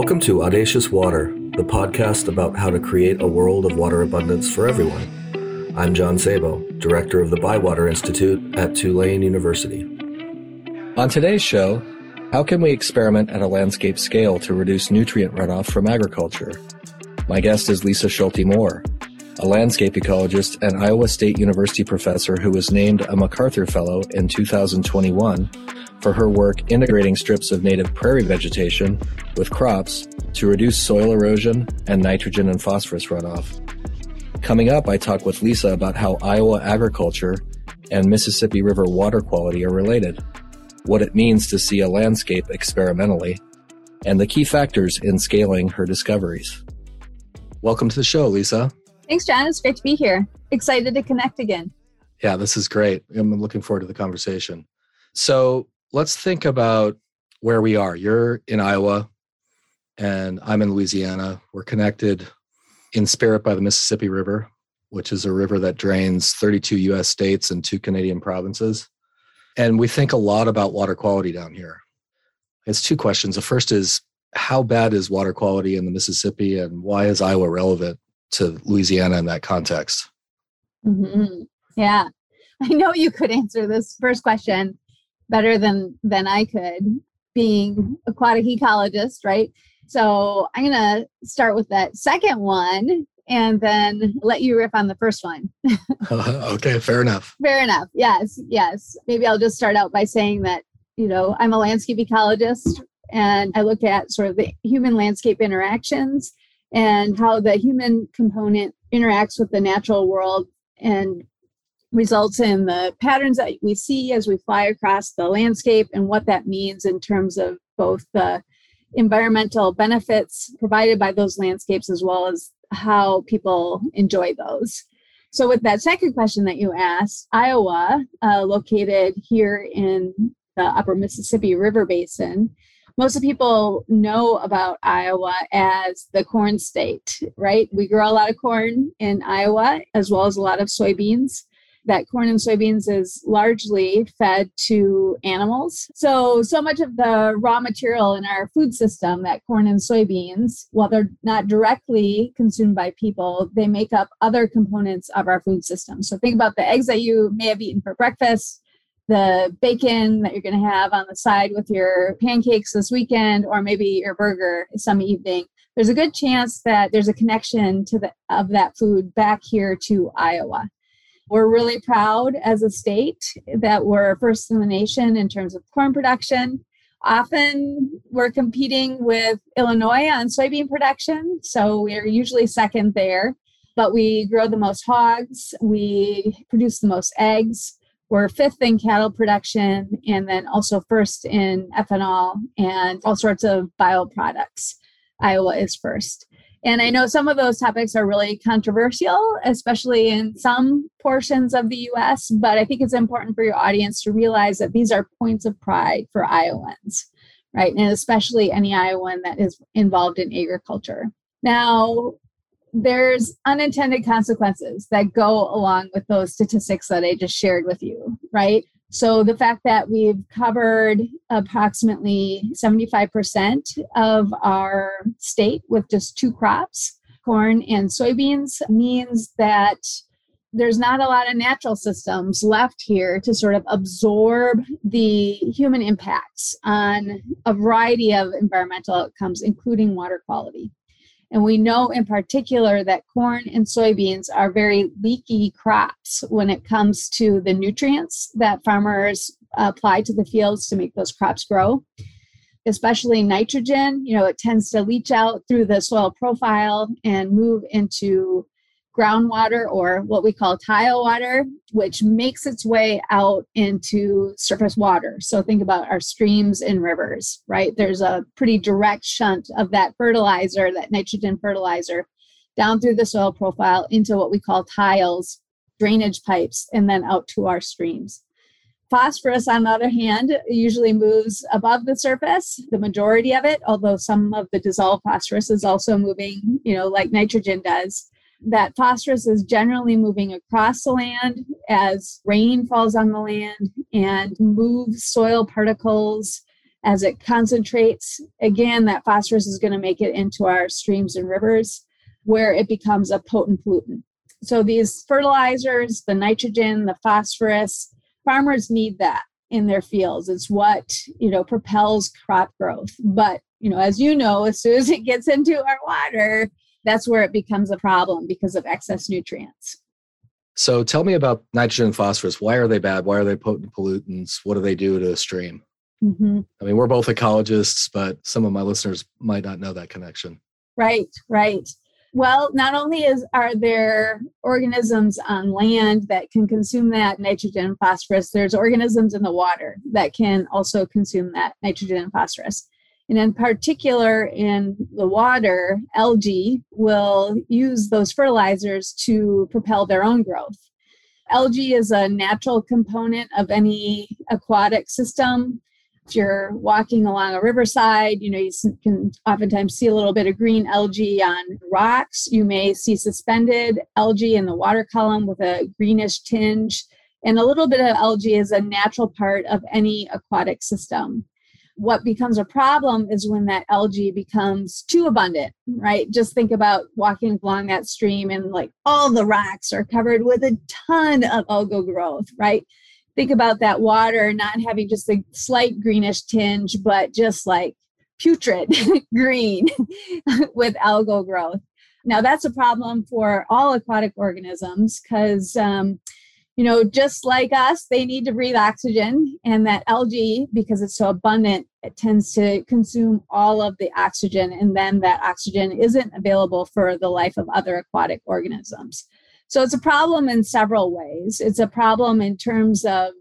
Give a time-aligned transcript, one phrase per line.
[0.00, 4.48] Welcome to Audacious Water, the podcast about how to create a world of water abundance
[4.48, 5.74] for everyone.
[5.76, 9.82] I'm John Sabo, director of the Bywater Institute at Tulane University.
[10.96, 11.82] On today's show,
[12.30, 16.52] how can we experiment at a landscape scale to reduce nutrient runoff from agriculture?
[17.28, 18.84] My guest is Lisa Schulte Moore,
[19.40, 24.26] a landscape ecologist and Iowa State University professor who was named a MacArthur Fellow in
[24.26, 25.48] 2021
[26.00, 28.98] for her work integrating strips of native prairie vegetation
[29.36, 33.62] with crops to reduce soil erosion and nitrogen and phosphorus runoff.
[34.42, 37.36] Coming up, I talk with Lisa about how Iowa agriculture
[37.92, 40.18] and Mississippi River water quality are related,
[40.86, 43.38] what it means to see a landscape experimentally,
[44.04, 46.64] and the key factors in scaling her discoveries.
[47.62, 48.70] Welcome to the show, Lisa.
[49.08, 49.46] Thanks, John.
[49.46, 50.28] It's great to be here.
[50.50, 51.72] Excited to connect again.
[52.22, 53.04] Yeah, this is great.
[53.16, 54.66] I'm looking forward to the conversation.
[55.14, 56.96] So, let's think about
[57.40, 57.96] where we are.
[57.96, 59.08] You're in Iowa,
[59.96, 61.40] and I'm in Louisiana.
[61.54, 62.28] We're connected
[62.92, 64.50] in spirit by the Mississippi River,
[64.90, 68.88] which is a river that drains 32 US states and two Canadian provinces.
[69.56, 71.80] And we think a lot about water quality down here.
[72.66, 73.36] It's two questions.
[73.36, 74.02] The first is
[74.34, 77.98] how bad is water quality in the Mississippi, and why is Iowa relevant
[78.32, 80.10] to Louisiana in that context?
[80.86, 81.42] Mm-hmm.
[81.76, 82.08] Yeah,
[82.62, 84.78] I know you could answer this first question
[85.28, 87.00] better than than I could
[87.34, 89.50] being aquatic ecologist, right?
[89.86, 94.96] So I'm gonna start with that second one and then let you riff on the
[94.96, 95.50] first one.
[96.10, 97.36] okay, fair enough.
[97.42, 97.88] Fair enough.
[97.94, 98.96] Yes, yes.
[99.06, 100.62] Maybe I'll just start out by saying that,
[100.96, 105.40] you know, I'm a landscape ecologist and I look at sort of the human landscape
[105.40, 106.32] interactions
[106.72, 110.48] and how the human component interacts with the natural world
[110.80, 111.24] and
[111.92, 116.26] results in the patterns that we see as we fly across the landscape and what
[116.26, 118.42] that means in terms of both the
[118.94, 124.84] environmental benefits provided by those landscapes as well as how people enjoy those.
[125.30, 130.94] So, with that second question that you asked, Iowa, uh, located here in the upper
[130.94, 132.50] Mississippi River Basin,
[132.98, 137.68] most of people know about Iowa as the corn state, right?
[137.72, 141.44] We grow a lot of corn in Iowa as well as a lot of soybeans
[141.88, 145.90] that corn and soybeans is largely fed to animals.
[145.94, 150.66] So, so much of the raw material in our food system, that corn and soybeans,
[150.72, 155.64] while they're not directly consumed by people, they make up other components of our food
[155.64, 156.02] system.
[156.02, 158.62] So, think about the eggs that you may have eaten for breakfast,
[159.08, 163.46] the bacon that you're going to have on the side with your pancakes this weekend,
[163.46, 165.46] or maybe your burger some evening.
[165.74, 169.78] There's a good chance that there's a connection to the of that food back here
[169.84, 170.68] to Iowa.
[171.30, 173.24] We're really proud as a state
[173.54, 176.64] that we're first in the nation in terms of corn production.
[177.02, 183.36] Often we're competing with Illinois on soybean production, so we're usually second there.
[183.76, 187.77] But we grow the most hogs, we produce the most eggs.
[188.10, 193.70] We're fifth in cattle production, and then also first in ethanol and all sorts of
[193.80, 194.74] bioproducts.
[195.20, 196.26] Iowa is first.
[196.64, 201.68] And I know some of those topics are really controversial, especially in some portions of
[201.68, 205.08] the US, but I think it's important for your audience to realize that these are
[205.18, 207.10] points of pride for Iowans,
[207.54, 207.72] right?
[207.74, 211.06] And especially any Iowan that is involved in agriculture.
[211.42, 212.14] Now,
[212.72, 218.18] there's unintended consequences that go along with those statistics that I just shared with you,
[218.32, 218.64] right?
[218.90, 226.98] So the fact that we've covered approximately 75% of our state with just two crops,
[227.24, 229.78] corn and soybeans, means that
[230.54, 235.82] there's not a lot of natural systems left here to sort of absorb the human
[235.82, 240.70] impacts on a variety of environmental outcomes, including water quality.
[241.30, 246.64] And we know in particular that corn and soybeans are very leaky crops when it
[246.64, 251.84] comes to the nutrients that farmers apply to the fields to make those crops grow,
[252.66, 254.06] especially nitrogen.
[254.06, 258.46] You know, it tends to leach out through the soil profile and move into
[258.98, 265.18] groundwater or what we call tile water, which makes its way out into surface water.
[265.20, 267.72] So think about our streams and rivers, right?
[267.76, 272.06] There's a pretty direct shunt of that fertilizer, that nitrogen fertilizer,
[272.56, 275.40] down through the soil profile into what we call tiles,
[275.78, 278.24] drainage pipes, and then out to our streams.
[278.90, 283.96] Phosphorus, on the other hand, usually moves above the surface, the majority of it, although
[283.96, 288.10] some of the dissolved phosphorus is also moving, you know, like nitrogen does
[288.46, 294.36] that phosphorus is generally moving across the land as rain falls on the land and
[294.38, 296.42] moves soil particles
[296.84, 301.28] As it concentrates, again, that phosphorus is going to make it into our streams and
[301.28, 301.84] rivers
[302.24, 304.02] where it becomes a potent pollutant.
[304.44, 307.92] So these fertilizers, the nitrogen, the phosphorus,
[308.24, 310.28] farmers need that in their fields.
[310.28, 312.94] It's what, you know, propels crop growth.
[313.02, 316.50] But, you know, as you know, as soon as it gets into our water,
[316.88, 319.82] that's where it becomes a problem because of excess nutrients.
[320.56, 322.40] So tell me about nitrogen and phosphorus.
[322.40, 323.04] Why are they bad?
[323.04, 324.40] Why are they potent pollutants?
[324.42, 325.62] What do they do to a stream?
[326.02, 326.40] Mm-hmm.
[326.60, 330.40] I mean, we're both ecologists, but some of my listeners might not know that connection.
[330.76, 331.68] Right, right.
[332.14, 337.78] Well, not only is are there organisms on land that can consume that nitrogen and
[337.78, 342.66] phosphorus, there's organisms in the water that can also consume that nitrogen and phosphorus.
[343.08, 350.22] And in particular, in the water, algae will use those fertilizers to propel their own
[350.22, 350.58] growth.
[351.30, 355.60] Algae is a natural component of any aquatic system
[356.08, 358.50] if you're walking along a riverside, you know, you
[358.82, 362.28] can oftentimes see a little bit of green algae on rocks.
[362.30, 366.84] You may see suspended algae in the water column with a greenish tinge.
[367.24, 371.26] And a little bit of algae is a natural part of any aquatic system.
[371.78, 376.10] What becomes a problem is when that algae becomes too abundant, right?
[376.10, 380.42] Just think about walking along that stream and like all the rocks are covered with
[380.42, 382.66] a ton of algal growth, right?
[383.18, 387.74] think about that water not having just a slight greenish tinge, but just like
[388.20, 388.72] putrid
[389.14, 389.66] green
[390.54, 391.60] with algal growth.
[392.04, 395.98] Now, that's a problem for all aquatic organisms because, um,
[396.58, 400.96] you know, just like us, they need to breathe oxygen, and that algae, because it's
[400.96, 406.12] so abundant, it tends to consume all of the oxygen, and then that oxygen isn't
[406.16, 409.06] available for the life of other aquatic organisms.
[409.46, 411.40] So it's a problem in several ways.
[411.40, 413.12] It's a problem in terms of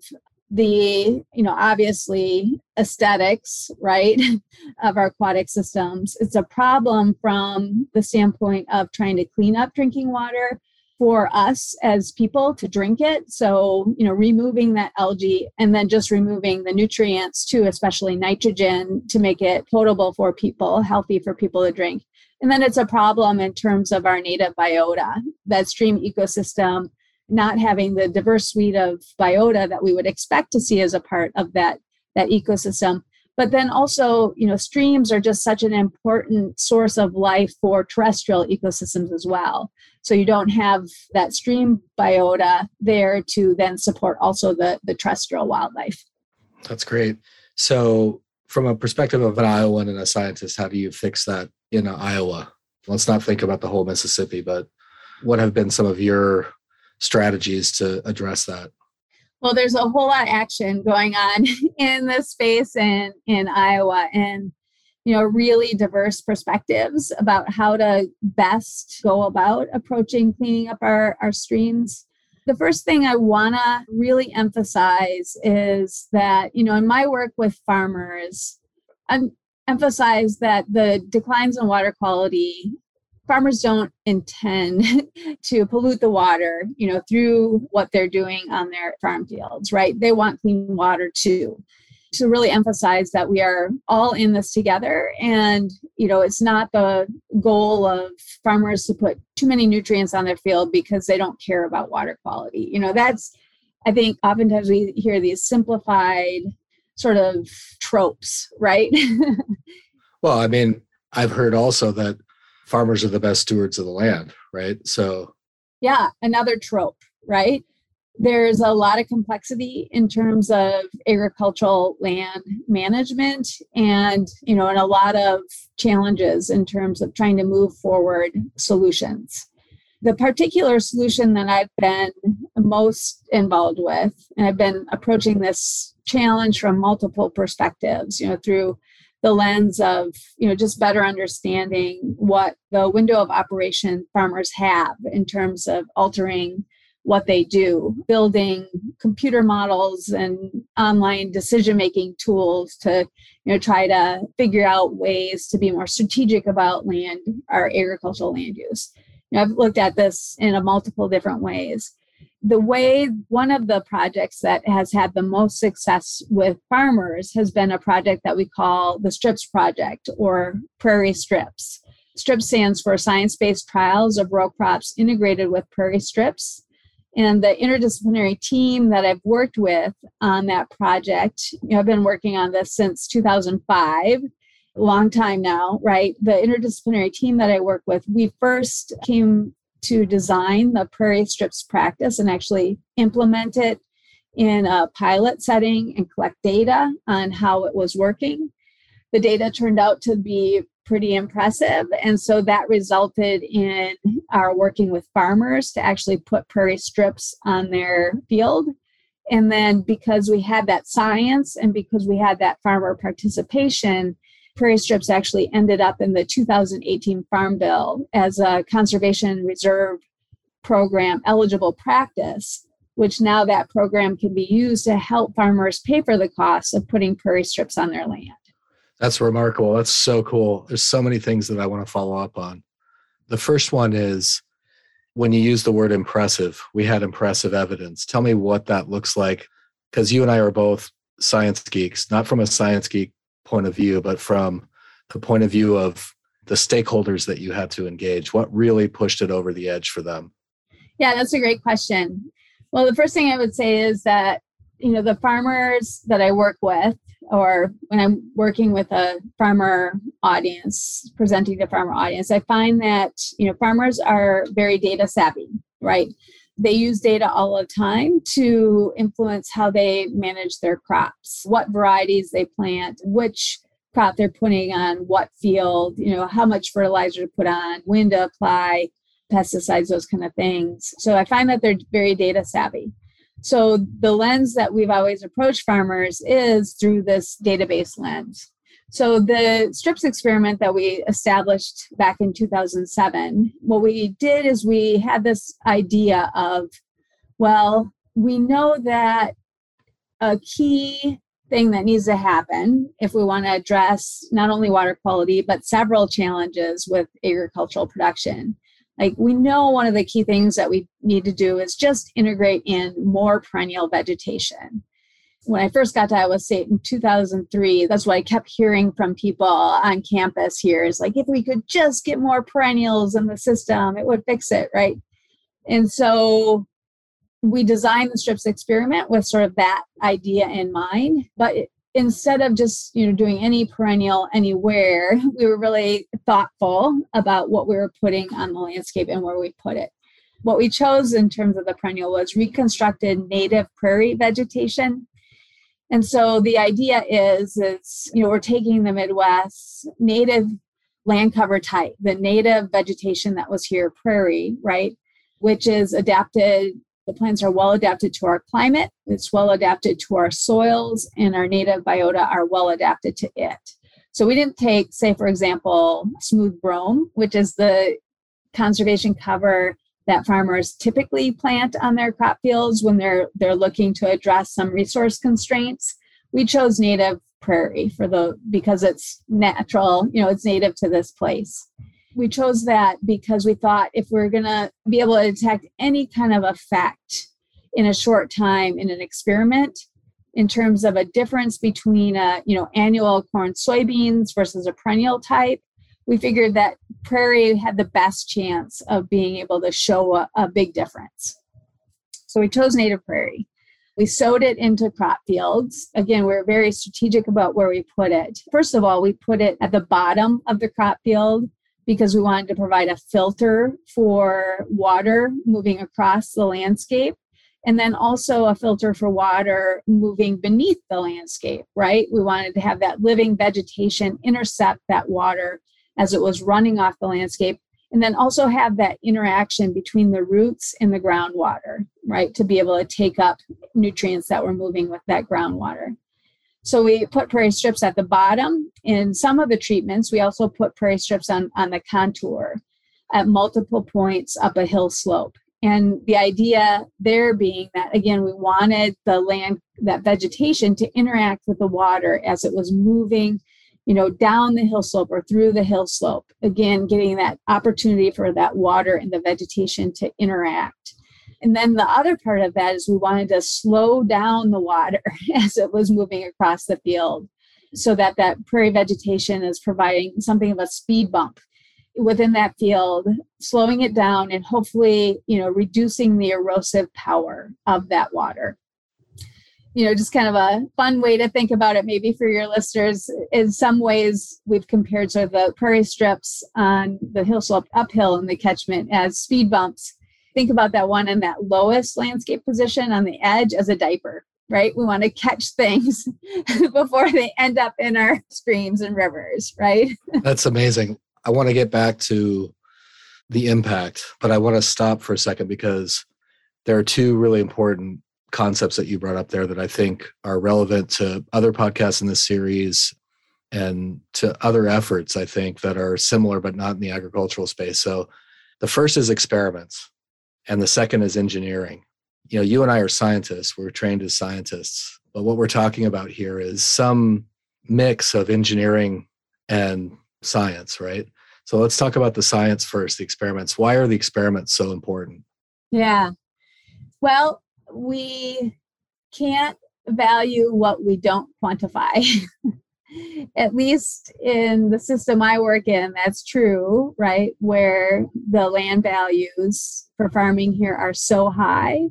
[0.50, 4.20] the, you know, obviously aesthetics, right,
[4.84, 6.18] of our aquatic systems.
[6.20, 10.60] It's a problem from the standpoint of trying to clean up drinking water
[10.98, 13.32] for us as people to drink it.
[13.32, 19.04] So, you know, removing that algae and then just removing the nutrients too, especially nitrogen,
[19.10, 22.04] to make it potable for people, healthy for people to drink.
[22.42, 26.90] And then it's a problem in terms of our native biota, that stream ecosystem
[27.30, 31.00] not having the diverse suite of biota that we would expect to see as a
[31.00, 31.80] part of that,
[32.16, 33.04] that ecosystem.
[33.38, 37.84] But then also, you know, streams are just such an important source of life for
[37.84, 39.72] terrestrial ecosystems as well.
[40.02, 45.48] So you don't have that stream biota there to then support also the, the terrestrial
[45.48, 46.04] wildlife.
[46.68, 47.18] That's great.
[47.56, 51.50] So from a perspective of an Iowan and a scientist, how do you fix that
[51.72, 52.52] in Iowa?
[52.88, 54.68] Let's not think about the whole Mississippi, but
[55.22, 56.48] what have been some of your
[57.00, 58.72] strategies to address that?
[59.42, 61.46] Well, there's a whole lot of action going on
[61.78, 64.52] in this space in, in Iowa and
[65.06, 71.18] you know really diverse perspectives about how to best go about approaching cleaning up our,
[71.22, 72.06] our streams.
[72.46, 77.34] The first thing I want to really emphasize is that, you know, in my work
[77.38, 78.60] with farmers,
[79.10, 79.32] I'm
[79.68, 82.72] emphasize that the declines in water quality
[83.28, 84.84] farmers don't intend
[85.44, 90.00] to pollute the water you know through what they're doing on their farm fields right?
[90.00, 91.62] They want clean water too.
[92.14, 96.72] To really emphasize that we are all in this together and you know it's not
[96.72, 97.06] the
[97.42, 98.12] goal of
[98.44, 102.18] farmers to put too many nutrients on their field because they don't care about water
[102.24, 102.70] quality.
[102.72, 103.36] You know that's
[103.86, 106.42] i think oftentimes we hear these simplified
[106.98, 107.48] sort of
[107.80, 108.92] tropes, right?
[110.22, 110.82] well, I mean,
[111.14, 112.18] I've heard also that
[112.68, 114.86] farmers are the best stewards of the land, right?
[114.86, 115.34] So,
[115.80, 117.64] yeah, another trope, right?
[118.20, 124.78] There's a lot of complexity in terms of agricultural land management and, you know, and
[124.78, 125.42] a lot of
[125.78, 129.48] challenges in terms of trying to move forward solutions.
[130.02, 132.12] The particular solution that I've been
[132.58, 138.78] most involved with, and I've been approaching this challenge from multiple perspectives, you know, through
[139.24, 144.96] the lens of, you know, just better understanding what the window of operation farmers have
[145.12, 146.66] in terms of altering
[147.08, 148.68] what they do, building
[149.00, 153.08] computer models and online decision making tools to
[153.46, 158.34] you know try to figure out ways to be more strategic about land our agricultural
[158.34, 158.92] land use.
[159.32, 161.94] You know, I've looked at this in a multiple different ways
[162.42, 167.52] the way one of the projects that has had the most success with farmers has
[167.52, 171.82] been a project that we call the STRIPS project or Prairie Strips.
[172.16, 176.64] STRIPS stands for Science Based Trials of Row Crops Integrated with Prairie Strips.
[177.16, 182.04] And the interdisciplinary team that I've worked with on that project, you know, I've been
[182.04, 184.22] working on this since 2005,
[184.76, 186.16] a long time now, right?
[186.22, 191.64] The interdisciplinary team that I work with, we first came to design the prairie strips
[191.64, 193.80] practice and actually implement it
[194.36, 198.52] in a pilot setting and collect data on how it was working.
[199.12, 201.86] The data turned out to be pretty impressive.
[202.02, 203.96] And so that resulted in
[204.32, 208.68] our working with farmers to actually put prairie strips on their field.
[209.30, 214.16] And then because we had that science and because we had that farmer participation,
[214.58, 220.00] prairie strips actually ended up in the 2018 Farm Bill as a conservation reserve
[220.64, 226.18] program eligible practice, which now that program can be used to help farmers pay for
[226.18, 228.32] the costs of putting prairie strips on their land.
[229.00, 229.76] That's remarkable.
[229.76, 230.66] That's so cool.
[230.68, 232.64] There's so many things that I want to follow up on.
[233.28, 234.42] The first one is
[235.14, 238.06] when you use the word impressive, we had impressive evidence.
[238.06, 239.48] Tell me what that looks like.
[239.92, 243.14] Because you and I are both science geeks, not from a science geek
[243.48, 244.68] point of view, but from
[245.10, 246.14] the point of view of
[246.46, 248.34] the stakeholders that you had to engage.
[248.34, 250.32] What really pushed it over the edge for them?
[251.00, 252.32] Yeah, that's a great question.
[252.72, 254.42] Well, the first thing I would say is that,
[254.78, 256.98] you know, the farmers that I work with
[257.30, 263.12] or when I'm working with a farmer audience, presenting to farmer audience, I find that
[263.38, 265.50] you know farmers are very data savvy,
[265.82, 266.08] right?
[266.58, 272.32] They use data all the time to influence how they manage their crops, what varieties
[272.32, 273.60] they plant, which
[273.94, 278.10] crop they're putting on what field, you know, how much fertilizer to put on, when
[278.10, 278.90] to apply
[279.32, 280.94] pesticides, those kind of things.
[281.00, 282.92] So I find that they're very data savvy.
[283.42, 288.52] So the lens that we've always approached farmers is through this database lens.
[288.90, 294.98] So the strips experiment that we established back in 2007, what we did is we
[294.98, 296.70] had this idea of,
[297.38, 299.34] well, we know that
[300.22, 304.98] a key thing that needs to happen if we want to address not only water
[305.02, 308.56] quality but several challenges with agricultural production.
[308.98, 312.12] Like we know one of the key things that we need to do is just
[312.16, 314.84] integrate in more perennial vegetation
[315.48, 319.16] when i first got to iowa state in 2003 that's what i kept hearing from
[319.16, 323.38] people on campus here is like if we could just get more perennials in the
[323.38, 324.98] system it would fix it right?
[325.70, 326.66] And so
[327.42, 331.56] we designed the strips experiment with sort of that idea in mind but
[331.94, 337.68] instead of just you know doing any perennial anywhere we were really thoughtful about what
[337.68, 339.90] we were putting on the landscape and where we put it.
[340.44, 345.08] What we chose in terms of the perennial was reconstructed native prairie vegetation
[345.90, 350.48] and so the idea is is you know we're taking the midwest native
[351.06, 354.98] land cover type the native vegetation that was here prairie right
[355.40, 356.74] which is adapted
[357.08, 361.36] the plants are well adapted to our climate, it's well adapted to our soils, and
[361.36, 363.58] our native biota are well adapted to it.
[364.12, 367.98] So we didn't take, say, for example, smooth brome, which is the
[368.54, 369.78] conservation cover
[370.08, 374.70] that farmers typically plant on their crop fields when they're they're looking to address some
[374.70, 375.96] resource constraints.
[376.32, 381.12] We chose native prairie for the because it's natural, you know, it's native to this
[381.12, 381.70] place
[382.18, 385.68] we chose that because we thought if we are going to be able to detect
[385.80, 387.28] any kind of effect
[387.74, 389.80] in a short time in an experiment
[390.34, 395.20] in terms of a difference between a you know annual corn soybeans versus a perennial
[395.20, 395.62] type
[396.08, 400.48] we figured that prairie had the best chance of being able to show a, a
[400.48, 401.38] big difference
[402.28, 403.48] so we chose native prairie
[403.98, 405.90] we sowed it into crop fields.
[405.96, 408.40] Again, we we're very strategic about where we put it.
[408.52, 411.50] First of all, we put it at the bottom of the crop field
[411.88, 417.16] because we wanted to provide a filter for water moving across the landscape
[417.66, 422.08] and then also a filter for water moving beneath the landscape, right?
[422.12, 425.60] We wanted to have that living vegetation intercept that water
[425.98, 427.60] as it was running off the landscape,
[427.92, 432.34] and then also have that interaction between the roots and the groundwater, right?
[432.36, 433.38] To be able to take up
[433.74, 435.96] nutrients that were moving with that groundwater.
[436.64, 438.72] So we put prairie strips at the bottom.
[438.84, 442.56] In some of the treatments, we also put prairie strips on, on the contour
[443.14, 445.38] at multiple points up a hill slope.
[445.64, 451.44] And the idea there being that, again, we wanted the land, that vegetation to interact
[451.48, 453.40] with the water as it was moving,
[453.88, 456.26] you know, down the hill slope or through the hill slope.
[456.44, 460.96] Again, getting that opportunity for that water and the vegetation to interact.
[461.42, 465.02] And then the other part of that is we wanted to slow down the water
[465.36, 467.30] as it was moving across the field
[467.74, 471.40] so that that prairie vegetation is providing something of a speed bump
[471.96, 473.08] within that field,
[473.40, 478.58] slowing it down and hopefully, you know, reducing the erosive power of that water.
[479.78, 482.48] You know, just kind of a fun way to think about it, maybe for your
[482.48, 483.12] listeners.
[483.32, 488.16] In some ways, we've compared sort of the prairie strips on the hill slope uphill
[488.16, 489.94] in the catchment as speed bumps.
[490.34, 494.26] Think about that one in that lowest landscape position on the edge as a diaper
[494.50, 494.76] right?
[494.78, 496.08] We want to catch things
[496.74, 499.90] before they end up in our streams and rivers, right?
[500.24, 500.98] That's amazing.
[501.26, 502.56] I want to get back to
[503.30, 506.06] the impact, but I want to stop for a second because
[506.66, 508.00] there are two really important
[508.32, 512.08] concepts that you brought up there that I think are relevant to other podcasts in
[512.08, 512.94] this series
[513.52, 517.80] and to other efforts, I think, that are similar but not in the agricultural space.
[517.80, 518.10] So
[518.60, 519.90] the first is experiments,
[520.48, 521.84] and the second is engineering
[522.30, 525.86] you know, you and I are scientists, we're trained as scientists, but what we're talking
[525.86, 527.26] about here is some
[527.70, 529.08] mix of engineering
[529.50, 531.08] and science, right?
[531.46, 533.58] So let's talk about the science first, the experiments.
[533.58, 535.24] Why are the experiments so important?
[535.72, 536.12] Yeah.
[537.00, 537.42] Well,
[537.74, 538.58] we
[539.14, 539.58] can't
[539.88, 542.26] value what we don't quantify.
[543.36, 547.34] At least in the system I work in, that's true, right?
[547.40, 551.90] Where the land values for farming here are so high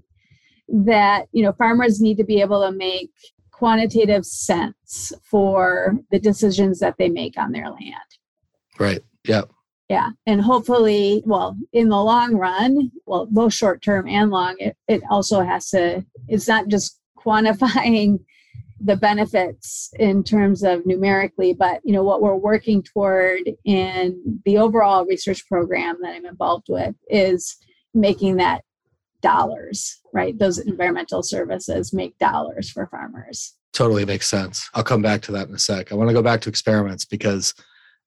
[0.68, 3.10] that you know farmers need to be able to make
[3.52, 7.94] quantitative sense for the decisions that they make on their land
[8.78, 9.42] right yeah
[9.88, 14.76] yeah and hopefully well in the long run well both short term and long it,
[14.88, 18.18] it also has to it's not just quantifying
[18.80, 24.58] the benefits in terms of numerically but you know what we're working toward in the
[24.58, 27.56] overall research program that i'm involved with is
[27.94, 28.62] making that
[29.26, 30.38] dollars, right?
[30.38, 33.54] Those environmental services make dollars for farmers.
[33.72, 34.68] Totally makes sense.
[34.74, 35.90] I'll come back to that in a sec.
[35.90, 37.54] I want to go back to experiments because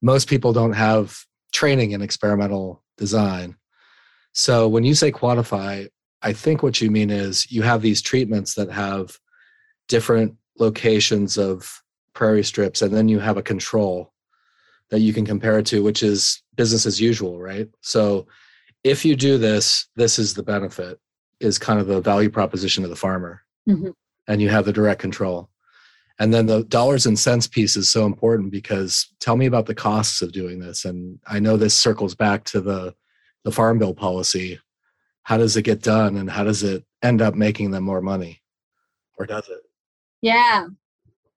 [0.02, 1.18] most people don't have
[1.52, 3.56] training in experimental design.
[4.34, 5.88] So when you say quantify,
[6.22, 9.18] I think what you mean is you have these treatments that have
[9.88, 11.82] different locations of
[12.14, 14.14] prairie strips, and then you have a control
[14.90, 17.70] that you can compare it to, which is business as usual, right?
[17.82, 18.28] So
[18.84, 21.00] if you do this, this is the benefit,
[21.40, 23.42] is kind of the value proposition of the farmer.
[23.68, 23.92] Mm-hmm.
[24.28, 25.50] And you have the direct control.
[26.20, 29.76] And then the dollars and cents piece is so important because tell me about the
[29.76, 30.84] costs of doing this.
[30.84, 32.94] And I know this circles back to the,
[33.46, 34.60] the farm bill policy.
[35.24, 38.42] How does it get done and how does it end up making them more money?
[39.18, 39.62] Or does it?
[40.22, 40.68] Yeah.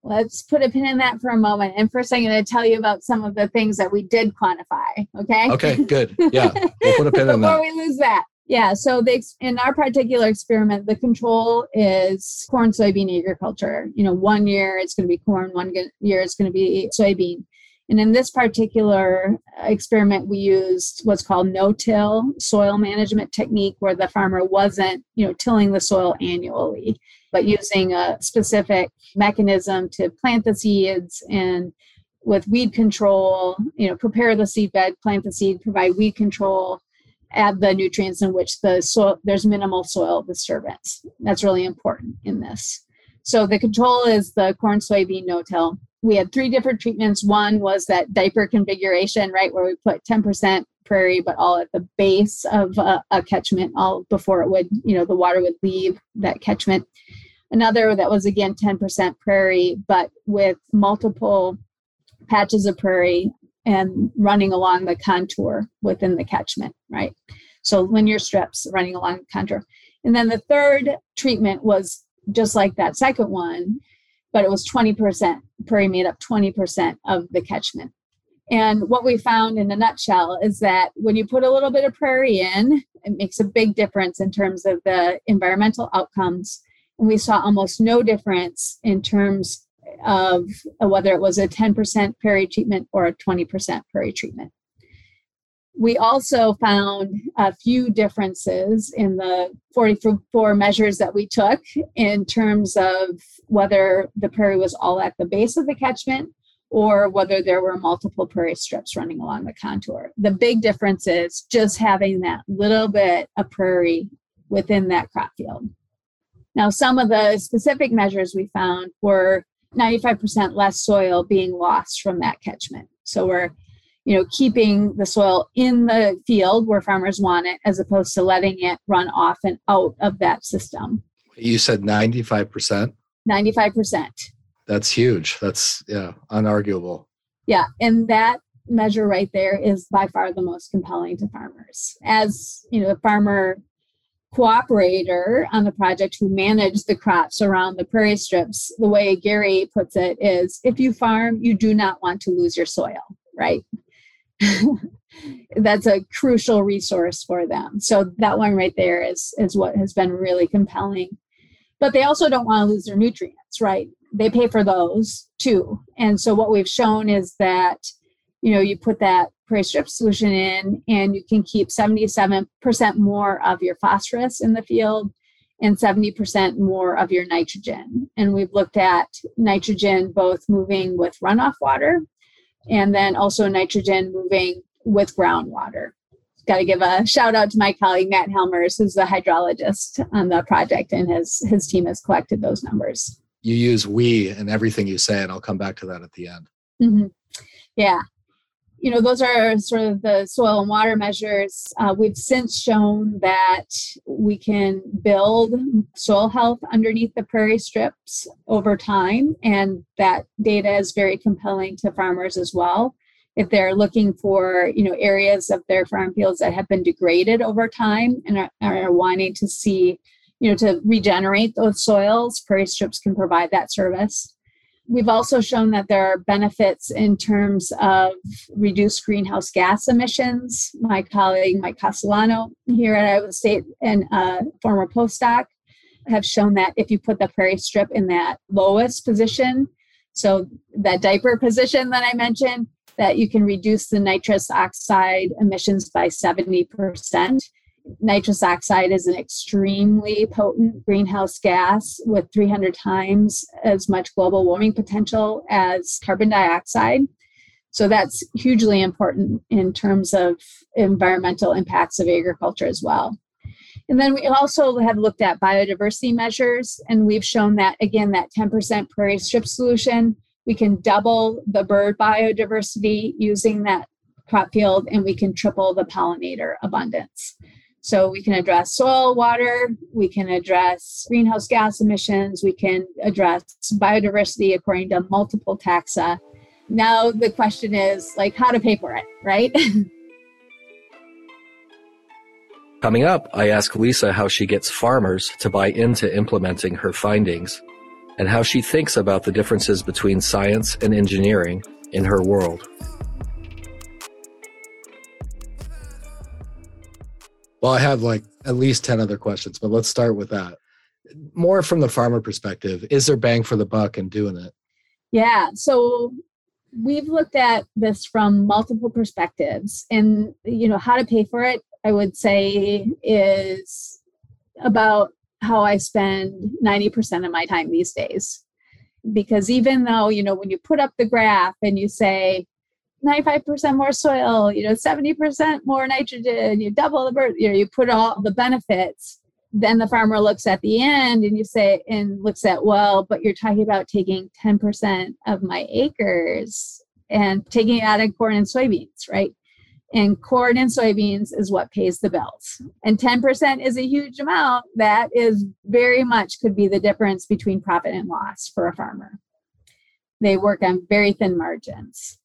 [0.03, 1.75] Let's put a pin in that for a moment.
[1.77, 4.35] And first, I'm going to tell you about some of the things that we did
[4.35, 5.07] quantify.
[5.21, 5.49] Okay.
[5.51, 6.17] Okay, good.
[6.33, 6.53] Yeah.
[6.83, 7.57] We'll put a pin in that.
[7.57, 8.25] Before we lose that.
[8.53, 8.75] Yeah.
[8.75, 13.89] So the, in our particular experiment, the control is corn soybean agriculture.
[13.95, 16.91] You know, one year it's going to be corn, one year it's going to be
[16.93, 17.47] soybean.
[17.89, 23.97] And in this particular uh, experiment, we used what's called no-till soil management technique, where
[23.97, 27.01] the farmer wasn't, you know, tilling the soil annually,
[27.33, 31.73] but using a specific mechanism to plant the seeds and
[32.23, 36.83] with weed control, you know, prepare the seed bed, plant the seed, provide weed control,
[37.35, 41.05] add the nutrients in which the soil there's minimal soil disturbance.
[41.21, 42.85] That's really important in this.
[43.23, 47.25] So the control is the corn soybean no-till we had three different treatments.
[47.25, 51.89] One was that diaper configuration, right, where we put 10% prairie, but all at the
[51.97, 56.01] base of a, a, catchment, all before it would, you know, the water would leave
[56.17, 56.87] that catchment.
[57.53, 61.57] Another that was again 10% prairie, but with multiple
[62.29, 63.31] patches of prairie
[63.65, 67.13] and running along the contour within the catchment, right?
[67.63, 69.65] So linear strips running along the contour.
[70.05, 73.79] And then the third treatment was just like that second one,
[74.33, 75.41] but it was 20%.
[75.67, 77.93] Prairie made up 20% of the catchment.
[78.51, 81.85] And what we found in a nutshell is that when you put a little bit
[81.85, 86.61] of prairie in, it makes a big difference in terms of the environmental outcomes.
[86.99, 89.67] And we saw almost no difference in terms
[90.05, 94.53] of whether it was a 10% prairie treatment or a 20% prairie treatment.
[95.79, 101.61] We also found a few differences in the 44 measures that we took
[101.97, 106.29] in terms of whether the prairie was all at the base of the catchment
[106.71, 110.11] or whether there were multiple prairie strips running along the contour.
[110.17, 114.09] The big difference is just having that little bit of prairie
[114.51, 115.69] within that crop field.
[116.55, 119.47] Now, some of the specific measures we found were
[119.79, 122.89] 95% less soil being lost from that catchment.
[123.05, 123.51] So we're
[124.05, 128.23] you know keeping the soil in the field where farmers want it as opposed to
[128.23, 131.03] letting it run off and out of that system.
[131.37, 132.93] You said 95%
[133.31, 134.11] 95%
[134.67, 135.39] that's huge.
[135.41, 137.07] That's yeah unarguable.
[137.47, 141.97] Yeah and that measure right there is by far the most compelling to farmers.
[142.05, 143.59] As you know, the farmer
[144.35, 149.71] cooperator on the project who managed the crops around the prairie strips, the way Gary
[149.75, 153.03] puts it is if you farm, you do not want to lose your soil,
[153.37, 153.63] right?
[155.57, 157.79] That's a crucial resource for them.
[157.79, 161.11] So that one right there is is what has been really compelling.
[161.79, 163.89] But they also don't want to lose their nutrients, right?
[164.13, 165.81] They pay for those too.
[165.99, 167.79] And so what we've shown is that
[168.43, 172.47] you know, you put that prairie strip solution in and you can keep 77%
[172.97, 175.13] more of your phosphorus in the field
[175.63, 178.11] and 70% more of your nitrogen.
[178.17, 182.01] And we've looked at nitrogen both moving with runoff water
[182.69, 185.91] and then also nitrogen moving with groundwater.
[186.49, 190.29] Got to give a shout out to my colleague Matt Helmers, who's the hydrologist on
[190.29, 193.21] the project, and his his team has collected those numbers.
[193.43, 196.27] You use we in everything you say, and I'll come back to that at the
[196.27, 196.49] end.
[196.83, 197.07] Mm-hmm.
[197.77, 198.01] Yeah,
[198.83, 201.73] you know, those are sort of the soil and water measures.
[201.79, 203.67] Uh, we've since shown that
[204.07, 205.55] we can build
[205.95, 211.93] soil health underneath the prairie strips over time, and that data is very compelling to
[211.93, 212.97] farmers as well.
[213.37, 217.41] If they're looking for, you know, areas of their farm fields that have been degraded
[217.41, 220.01] over time and are, are wanting to see,
[220.41, 224.35] you know, to regenerate those soils, prairie strips can provide that service.
[224.89, 228.13] We've also shown that there are benefits in terms of
[228.55, 230.71] reduced greenhouse gas emissions.
[230.81, 235.45] My colleague Mike Castellano here at Iowa State and a former postdoc
[236.09, 239.69] have shown that if you put the prairie strip in that lowest position,
[240.15, 242.67] so that diaper position that I mentioned,
[242.99, 247.39] that you can reduce the nitrous oxide emissions by 70%
[248.01, 254.73] nitrous oxide is an extremely potent greenhouse gas with 300 times as much global warming
[254.73, 257.03] potential as carbon dioxide.
[257.71, 260.37] So that's hugely important in terms of
[260.77, 263.19] environmental impacts of agriculture as well.
[263.89, 268.29] And then we also have looked at biodiversity measures, and we've shown that again, that
[268.37, 270.17] 10% prairie strip solution,
[270.47, 273.89] we can double the bird biodiversity using that
[274.29, 277.37] crop field, and we can triple the pollinator abundance.
[277.83, 283.43] So we can address soil, water, we can address greenhouse gas emissions, we can address
[283.73, 286.19] biodiversity according to multiple taxa.
[286.69, 289.53] Now the question is like how to pay for it, right?
[292.83, 297.61] Coming up, I ask Lisa how she gets farmers to buy into implementing her findings
[298.19, 302.69] and how she thinks about the differences between science and engineering in her world.
[307.63, 310.59] Well, I have like at least 10 other questions, but let's start with that.
[311.35, 314.53] More from the farmer perspective, is there bang for the buck in doing it?
[315.13, 315.51] Yeah.
[315.55, 316.13] So
[316.73, 321.61] we've looked at this from multiple perspectives and you know how to pay for it
[321.85, 324.01] i would say is
[324.63, 328.45] about how i spend 90% of my time these days
[329.13, 332.47] because even though you know when you put up the graph and you say
[333.05, 337.67] 95% more soil, you know, 70% more nitrogen, you double the bird, you know, you
[337.67, 339.21] put all the benefits.
[339.53, 343.23] Then the farmer looks at the end and you say, and looks at, well, but
[343.23, 348.47] you're talking about taking 10% of my acres and taking it out of corn and
[348.47, 349.35] soybeans, right?
[349.93, 352.63] And corn and soybeans is what pays the bills.
[352.83, 354.65] And 10% is a huge amount.
[354.77, 359.19] That is very much could be the difference between profit and loss for a farmer.
[360.23, 362.19] They work on very thin margins.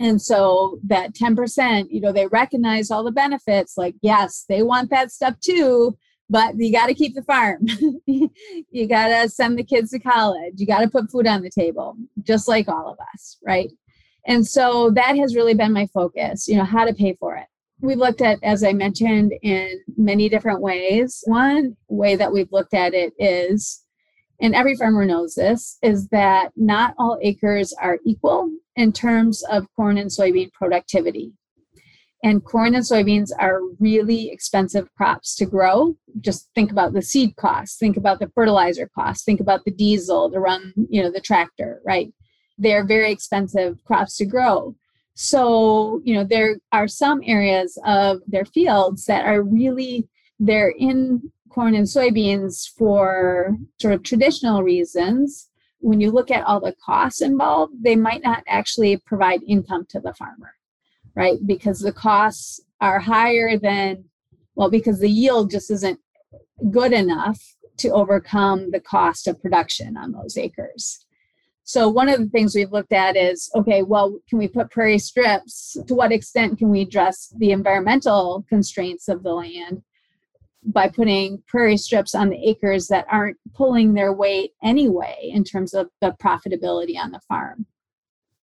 [0.00, 3.76] And so that 10%, you know, they recognize all the benefits.
[3.76, 5.96] Like, yes, they want that stuff too,
[6.30, 7.66] but you got to keep the farm.
[8.06, 10.54] you got to send the kids to college.
[10.56, 13.70] You got to put food on the table, just like all of us, right?
[14.26, 17.46] And so that has really been my focus, you know, how to pay for it.
[17.80, 21.22] We've looked at, as I mentioned, in many different ways.
[21.26, 23.84] One way that we've looked at it is
[24.40, 29.66] and every farmer knows this, is that not all acres are equal in terms of
[29.74, 31.32] corn and soybean productivity.
[32.24, 35.96] And corn and soybeans are really expensive crops to grow.
[36.20, 40.30] Just think about the seed costs, think about the fertilizer costs, think about the diesel
[40.30, 42.12] to run, you know, the tractor, right?
[42.58, 44.74] They're very expensive crops to grow.
[45.14, 50.08] So, you know, there are some areas of their fields that are really
[50.40, 55.48] they're in corn and soybeans for sort of traditional reasons,
[55.80, 60.00] when you look at all the costs involved, they might not actually provide income to
[60.00, 60.54] the farmer,
[61.14, 61.38] right?
[61.46, 64.04] Because the costs are higher than,
[64.54, 66.00] well, because the yield just isn't
[66.70, 67.40] good enough
[67.78, 71.04] to overcome the cost of production on those acres.
[71.62, 74.98] So, one of the things we've looked at is okay, well, can we put prairie
[74.98, 75.76] strips?
[75.86, 79.82] To what extent can we address the environmental constraints of the land
[80.68, 85.74] by putting prairie strips on the acres that aren't pulling their weight anyway in terms
[85.74, 87.66] of the profitability on the farm?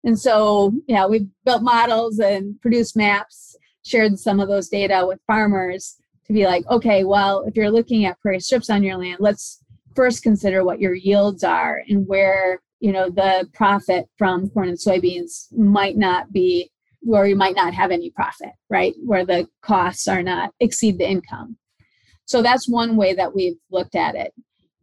[0.03, 5.19] And so, yeah, we've built models and produced maps, shared some of those data with
[5.25, 5.95] farmers
[6.27, 9.63] to be like, okay, well, if you're looking at prairie strips on your land, let's
[9.95, 14.77] first consider what your yields are and where you know the profit from corn and
[14.77, 16.69] soybeans might not be
[17.01, 21.09] where you might not have any profit right where the costs are not exceed the
[21.09, 21.57] income
[22.25, 24.33] so that's one way that we've looked at it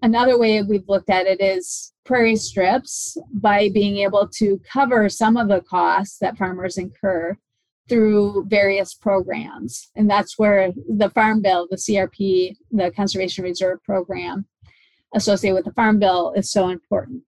[0.03, 5.37] another way we've looked at it is prairie strips by being able to cover some
[5.37, 7.37] of the costs that farmers incur
[7.89, 14.47] through various programs and that's where the farm bill the crp the conservation reserve program
[15.15, 17.23] associated with the farm bill is so important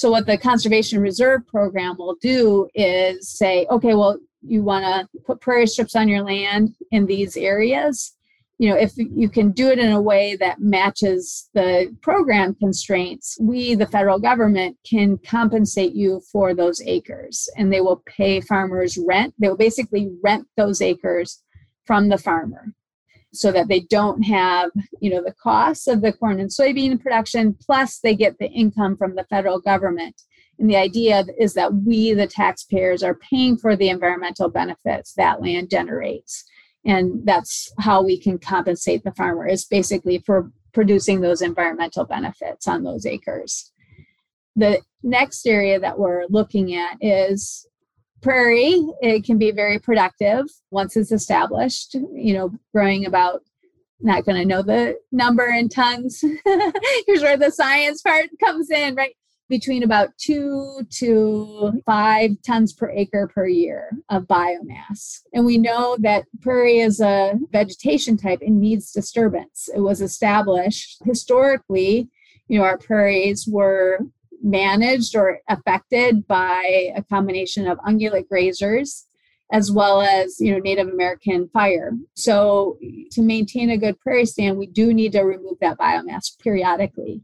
[0.00, 5.20] so, what the Conservation Reserve Program will do is say, okay, well, you want to
[5.26, 8.16] put prairie strips on your land in these areas.
[8.60, 13.38] You know, if you can do it in a way that matches the program constraints,
[13.40, 18.98] we, the federal government, can compensate you for those acres and they will pay farmers
[18.98, 19.32] rent.
[19.38, 21.42] They will basically rent those acres
[21.86, 22.74] from the farmer
[23.32, 24.70] so that they don't have
[25.00, 28.94] you know the costs of the corn and soybean production plus they get the income
[28.96, 30.20] from the federal government
[30.58, 35.40] and the idea is that we the taxpayers are paying for the environmental benefits that
[35.40, 36.44] land generates
[36.84, 42.66] and that's how we can compensate the farmer is basically for producing those environmental benefits
[42.66, 43.72] on those acres.
[44.56, 47.66] The next area that we're looking at is
[48.22, 48.80] prairie.
[49.00, 53.40] It can be very productive once it's established you know growing about
[54.02, 56.20] not going to know the number in tons.
[57.06, 59.14] Here's where the science part comes in right
[59.50, 65.20] between about two to five tons per acre per year of biomass.
[65.34, 69.68] And we know that prairie is a vegetation type and needs disturbance.
[69.74, 72.08] It was established historically,
[72.46, 73.98] you know, our prairies were
[74.42, 79.04] managed or affected by a combination of ungulate grazers
[79.52, 81.90] as well as you know Native American fire.
[82.14, 82.78] So
[83.10, 87.22] to maintain a good prairie stand, we do need to remove that biomass periodically.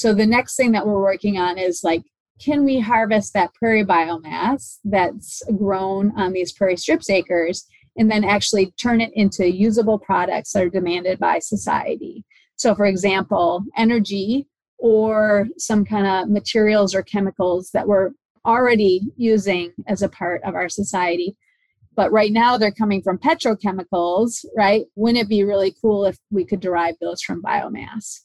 [0.00, 2.04] So the next thing that we're working on is like,
[2.40, 7.66] can we harvest that prairie biomass that's grown on these prairie strips acres
[7.98, 12.24] and then actually turn it into usable products that are demanded by society?
[12.56, 18.12] So, for example, energy or some kind of materials or chemicals that we're
[18.46, 21.36] already using as a part of our society.
[21.94, 24.86] But right now they're coming from petrochemicals, right?
[24.94, 28.20] Wouldn't it be really cool if we could derive those from biomass?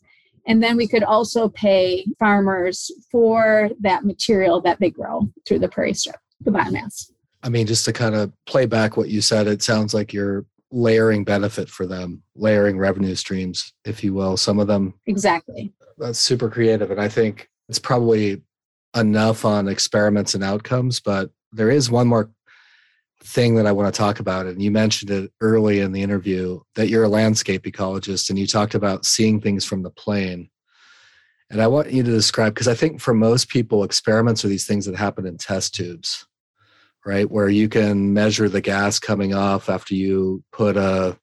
[0.47, 5.69] And then we could also pay farmers for that material that they grow through the
[5.69, 7.11] prairie strip, the biomass.
[7.43, 10.45] I mean, just to kind of play back what you said, it sounds like you're
[10.71, 14.37] layering benefit for them, layering revenue streams, if you will.
[14.37, 18.41] Some of them exactly that's super creative and i think it's probably
[18.95, 22.29] enough on experiments and outcomes but there is one more
[23.25, 26.59] thing that i want to talk about and you mentioned it early in the interview
[26.75, 30.49] that you're a landscape ecologist and you talked about seeing things from the plane.
[31.49, 34.67] And i want you to describe because i think for most people experiments are these
[34.67, 36.25] things that happen in test tubes
[37.05, 37.29] right?
[37.29, 41.17] Where you can measure the gas coming off after you put a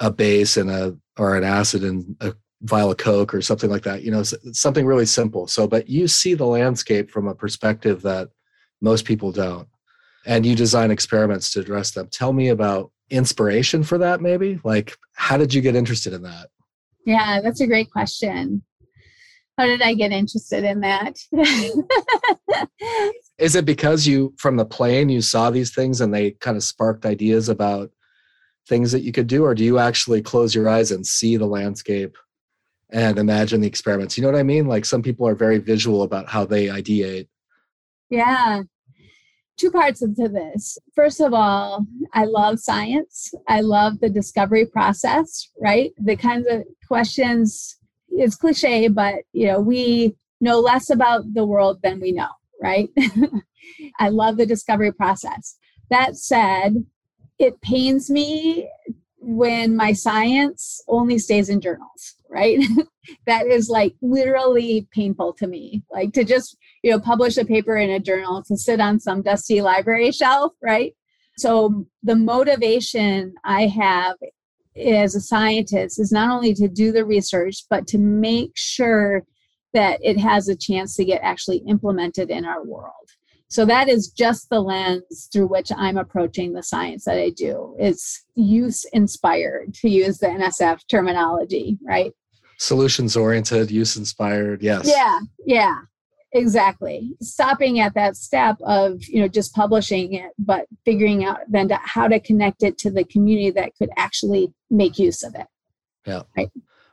[0.00, 3.82] a base and a or an acid in a vial of coke or something like
[3.82, 5.46] that you know something really simple.
[5.46, 8.28] So but you see the landscape from a perspective that
[8.80, 9.68] most people don't
[10.26, 14.96] and you design experiments to address them tell me about inspiration for that maybe like
[15.14, 16.48] how did you get interested in that
[17.04, 18.62] yeah that's a great question
[19.56, 21.16] how did i get interested in that
[23.38, 26.62] is it because you from the plane you saw these things and they kind of
[26.62, 27.90] sparked ideas about
[28.68, 31.46] things that you could do or do you actually close your eyes and see the
[31.46, 32.16] landscape
[32.90, 34.16] and imagine the experiments.
[34.16, 34.66] You know what I mean?
[34.66, 37.28] Like some people are very visual about how they ideate.
[38.10, 38.62] Yeah.
[39.58, 40.78] Two parts into this.
[40.94, 43.34] First of all, I love science.
[43.48, 45.92] I love the discovery process, right?
[45.98, 47.78] The kinds of questions
[48.10, 52.30] it's cliche, but you know, we know less about the world than we know,
[52.62, 52.88] right?
[54.00, 55.56] I love the discovery process.
[55.90, 56.84] That said,
[57.38, 58.68] it pains me
[59.18, 62.58] when my science only stays in journals right
[63.26, 67.76] that is like literally painful to me like to just you know publish a paper
[67.76, 70.94] in a journal to sit on some dusty library shelf right
[71.36, 74.16] so um, the motivation i have
[74.76, 79.24] as a scientist is not only to do the research but to make sure
[79.74, 83.10] that it has a chance to get actually implemented in our world.
[83.48, 87.74] So that is just the lens through which I'm approaching the science that I do.
[87.78, 92.12] It's use inspired, to use the NSF terminology, right?
[92.58, 94.62] Solutions oriented, use inspired.
[94.62, 94.86] Yes.
[94.86, 95.20] Yeah.
[95.46, 95.76] Yeah.
[96.32, 97.16] Exactly.
[97.22, 101.76] Stopping at that step of, you know, just publishing it, but figuring out then to,
[101.82, 105.46] how to connect it to the community that could actually make use of it.
[106.04, 106.22] Yeah.
[106.36, 106.50] Right.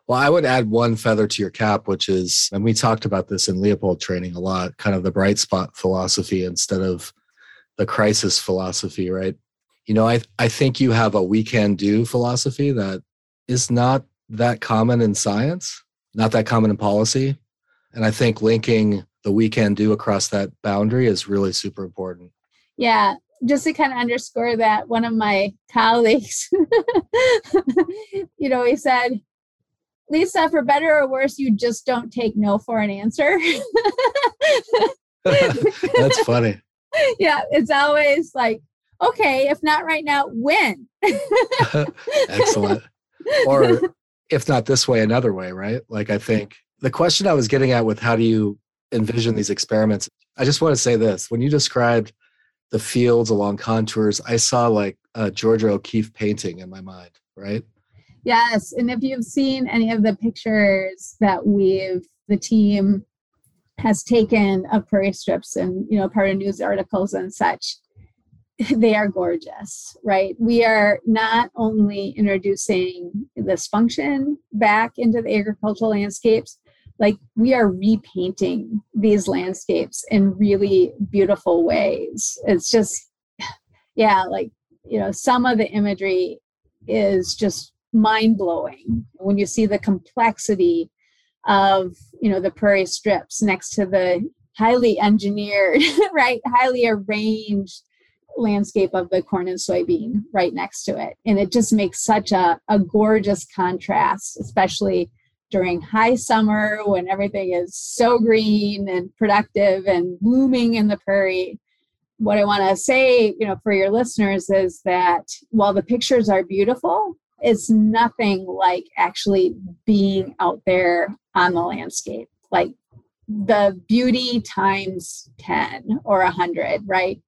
[0.08, 3.28] Well, I would add one feather to your cap, which is, and we talked about
[3.28, 7.12] this in Leopold training a lot, kind of the bright spot philosophy instead of
[7.78, 9.36] the crisis philosophy, right?
[9.88, 13.04] You know, I, I think you have a we can do philosophy that
[13.48, 17.38] is not that common in science, not that common in policy.
[17.94, 22.32] And I think linking the we can do across that boundary is really super important.
[22.78, 23.16] Yeah.
[23.44, 26.50] Just to kind of underscore that, one of my colleagues,
[28.38, 29.22] you know, he said,
[30.10, 33.38] Lisa, for better or worse, you just don't take no for an answer.
[35.24, 36.62] That's funny.
[37.20, 38.62] Yeah, it's always like,
[39.02, 40.88] okay, if not right now, when?
[42.30, 42.84] Excellent.
[43.48, 43.82] Or
[44.30, 45.82] if not this way, another way, right?
[45.90, 48.58] Like, I think the question I was getting at with how do you
[48.92, 51.32] envision these experiments, I just want to say this.
[51.32, 52.14] When you described
[52.72, 57.64] the fields along contours, I saw like a Georgia O'Keeffe painting in my mind, right?
[58.26, 58.74] Yes.
[58.74, 63.06] And if you've seen any of the pictures that we've, the team
[63.78, 67.76] has taken of prairie strips and, you know, part of news articles and such,
[68.72, 70.36] they are gorgeous, right?
[70.40, 76.58] We are not only introducing this function back into the agricultural landscapes,
[76.98, 82.40] like we are repainting these landscapes in really beautiful ways.
[82.48, 83.08] It's just,
[83.96, 84.50] yeah, like,
[84.84, 86.40] you know, some of the imagery
[86.88, 90.92] is just mind blowing when you see the complexity
[91.48, 94.28] of you know the prairie strips next to the
[94.58, 95.82] highly engineered
[96.14, 97.84] right highly arranged
[98.38, 101.16] landscape of the corn and soybean right next to it.
[101.26, 105.10] And it just makes such a, a gorgeous contrast especially
[105.52, 111.60] during high summer when everything is so green and productive and blooming in the prairie.
[112.18, 116.30] What i want to say you know for your listeners is that while the pictures
[116.30, 119.54] are beautiful it's nothing like actually
[119.86, 122.28] being out there on the landscape.
[122.52, 122.74] Like
[123.28, 127.22] the beauty times 10 or 100 right?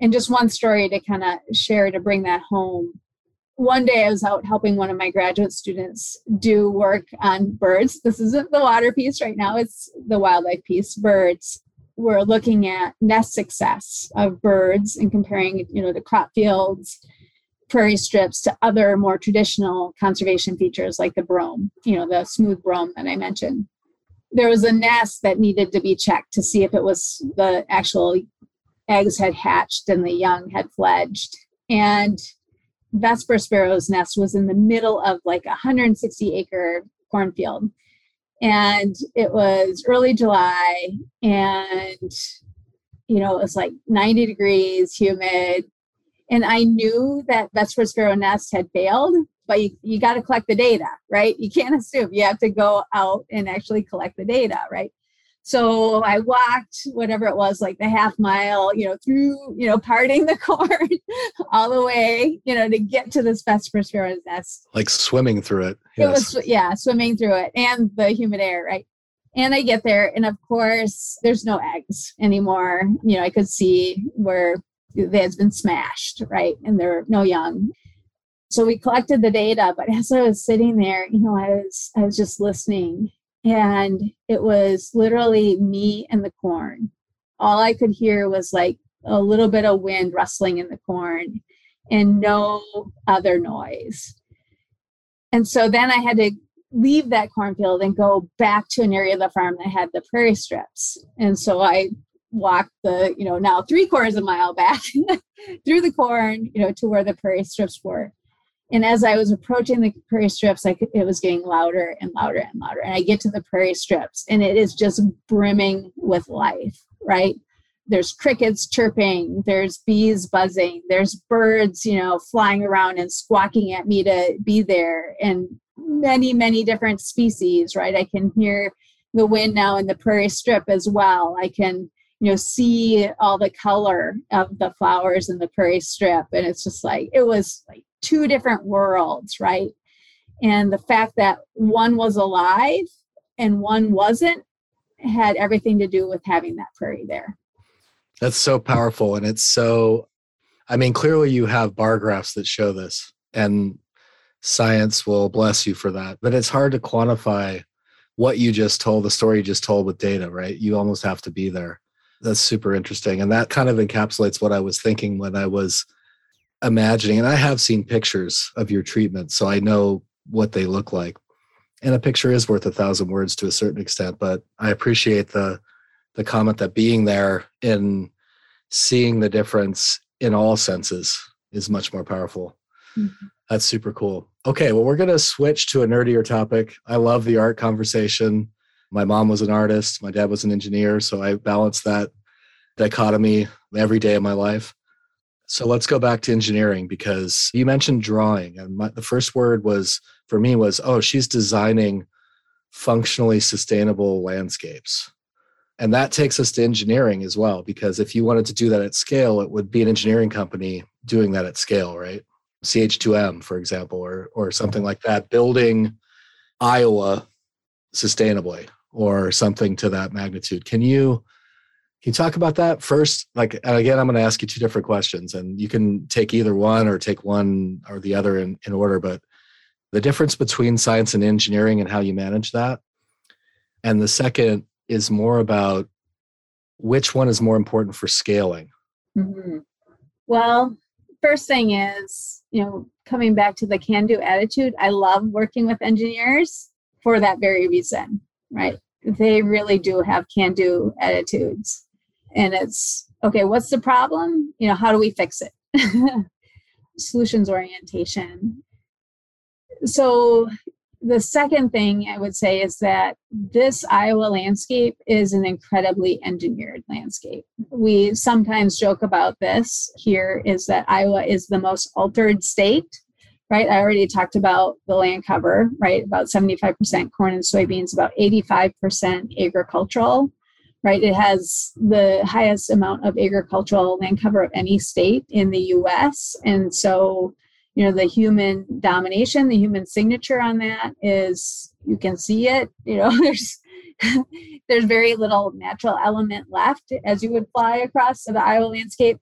[0.00, 2.94] And just one story to kind of share to bring that home.
[3.56, 8.00] One day i was out helping one of my graduate students do work on birds.
[8.00, 10.94] This isn't the water piece right now it's the wildlife piece.
[10.94, 11.62] Birds.
[11.96, 17.04] We're looking at nest success of birds and comparing you know the crop fields
[17.68, 22.62] prairie strips to other more traditional conservation features like the brome, you know, the smooth
[22.62, 23.66] brome that I mentioned.
[24.30, 27.64] There was a nest that needed to be checked to see if it was the
[27.68, 28.16] actual
[28.88, 31.36] eggs had hatched and the young had fledged.
[31.68, 32.18] And
[32.92, 37.70] Vesper sparrow's nest was in the middle of like a 160 acre cornfield.
[38.40, 40.90] And it was early July,
[41.22, 42.10] and
[43.08, 45.64] you know, it was like 90 degrees, humid,
[46.30, 50.46] and I knew that Vesper Sparrow Nest had failed, but you, you got to collect
[50.46, 51.38] the data, right?
[51.38, 52.12] You can't assume.
[52.12, 54.92] You have to go out and actually collect the data, right?
[55.42, 59.78] So I walked whatever it was, like the half mile, you know, through, you know,
[59.78, 60.90] parting the corn
[61.50, 64.68] all the way, you know, to get to this Vesper Sparrow's nest.
[64.74, 65.78] Like swimming through it.
[65.96, 66.34] Yes.
[66.34, 68.86] It was, yeah, swimming through it and the humid air, right?
[69.36, 72.82] And I get there, and of course, there's no eggs anymore.
[73.02, 74.56] You know, I could see where
[74.96, 76.56] had been smashed, right?
[76.64, 77.70] And they're no young.
[78.50, 81.90] So we collected the data, but as I was sitting there, you know, I was
[81.96, 83.10] I was just listening
[83.44, 86.90] and it was literally me and the corn.
[87.38, 91.40] All I could hear was like a little bit of wind rustling in the corn
[91.90, 92.62] and no
[93.06, 94.14] other noise.
[95.32, 96.32] And so then I had to
[96.72, 100.02] leave that cornfield and go back to an area of the farm that had the
[100.10, 101.02] prairie strips.
[101.18, 101.90] And so I
[102.30, 104.82] walk the you know now three quarters of a mile back
[105.64, 108.12] through the corn you know to where the prairie strips were.
[108.70, 112.38] And as i was approaching the prairie strips like it was getting louder and louder
[112.38, 112.80] and louder.
[112.84, 117.36] And i get to the prairie strips and it is just brimming with life right?
[117.86, 123.86] There's crickets chirping there's bees buzzing there's birds you know flying around and squawking at
[123.86, 125.48] me to be there and
[125.78, 127.94] many many different species right?
[127.94, 128.72] I can hear
[129.14, 131.34] the wind now in the prairie strip as well.
[131.40, 131.90] I can
[132.20, 136.64] you know see all the color of the flowers in the prairie strip and it's
[136.64, 139.70] just like it was like two different worlds right
[140.42, 142.86] and the fact that one was alive
[143.38, 144.44] and one wasn't
[145.00, 147.36] had everything to do with having that prairie there.
[148.20, 149.16] That's so powerful.
[149.16, 150.08] And it's so,
[150.68, 153.78] I mean, clearly you have bar graphs that show this, and
[154.40, 156.18] science will bless you for that.
[156.20, 157.62] But it's hard to quantify
[158.16, 160.56] what you just told, the story you just told with data, right?
[160.56, 161.80] You almost have to be there.
[162.20, 163.20] That's super interesting.
[163.20, 165.86] And that kind of encapsulates what I was thinking when I was
[166.64, 167.18] imagining.
[167.18, 171.16] And I have seen pictures of your treatment, so I know what they look like.
[171.82, 175.28] And a picture is worth a thousand words to a certain extent, but I appreciate
[175.28, 175.60] the
[176.14, 178.10] the comment that being there and
[178.70, 181.16] seeing the difference in all senses
[181.52, 182.56] is much more powerful.
[182.96, 183.26] Mm-hmm.
[183.48, 184.28] That's super cool.
[184.44, 186.74] Okay, well, we're going to switch to a nerdier topic.
[186.86, 188.50] I love the art conversation.
[188.90, 192.10] My mom was an artist, my dad was an engineer, so I balanced that
[192.76, 194.74] dichotomy every day of my life.
[195.46, 199.64] So let's go back to engineering because you mentioned drawing, and my, the first word
[199.64, 202.06] was for me was, oh, she's designing
[202.70, 205.10] functionally sustainable landscapes.
[205.78, 208.82] And that takes us to engineering as well, because if you wanted to do that
[208.82, 212.22] at scale, it would be an engineering company doing that at scale, right?
[212.64, 215.96] CH2M, for example, or or something like that, building
[216.60, 217.28] Iowa
[217.94, 220.64] sustainably or something to that magnitude.
[220.64, 221.24] Can you
[222.02, 223.28] can you talk about that first?
[223.34, 226.32] Like and again, I'm going to ask you two different questions, and you can take
[226.32, 229.00] either one or take one or the other in, in order.
[229.00, 229.22] But
[229.92, 232.80] the difference between science and engineering and how you manage that.
[233.84, 235.88] And the second is more about
[236.78, 238.70] which one is more important for scaling.
[239.16, 239.58] Mm-hmm.
[240.26, 240.76] Well,
[241.22, 245.66] first thing is, you know, coming back to the can do attitude, I love working
[245.66, 246.70] with engineers
[247.02, 248.20] for that very reason,
[248.50, 248.78] right?
[249.02, 251.86] They really do have can do attitudes.
[252.34, 254.54] And it's okay, what's the problem?
[254.58, 255.52] You know, how do we fix it?
[256.98, 258.62] Solutions orientation.
[259.84, 260.48] So,
[261.00, 266.82] the second thing I would say is that this Iowa landscape is an incredibly engineered
[266.88, 267.44] landscape.
[267.70, 273.00] We sometimes joke about this here is that Iowa is the most altered state,
[273.50, 273.68] right?
[273.68, 276.04] I already talked about the land cover, right?
[276.04, 280.30] About 75% corn and soybeans, about 85% agricultural,
[280.82, 281.02] right?
[281.02, 286.36] It has the highest amount of agricultural land cover of any state in the US.
[286.44, 287.34] And so
[287.78, 292.68] you know the human domination the human signature on that is you can see it
[292.84, 293.56] you know there's
[294.68, 299.18] there's very little natural element left as you would fly across the iowa landscape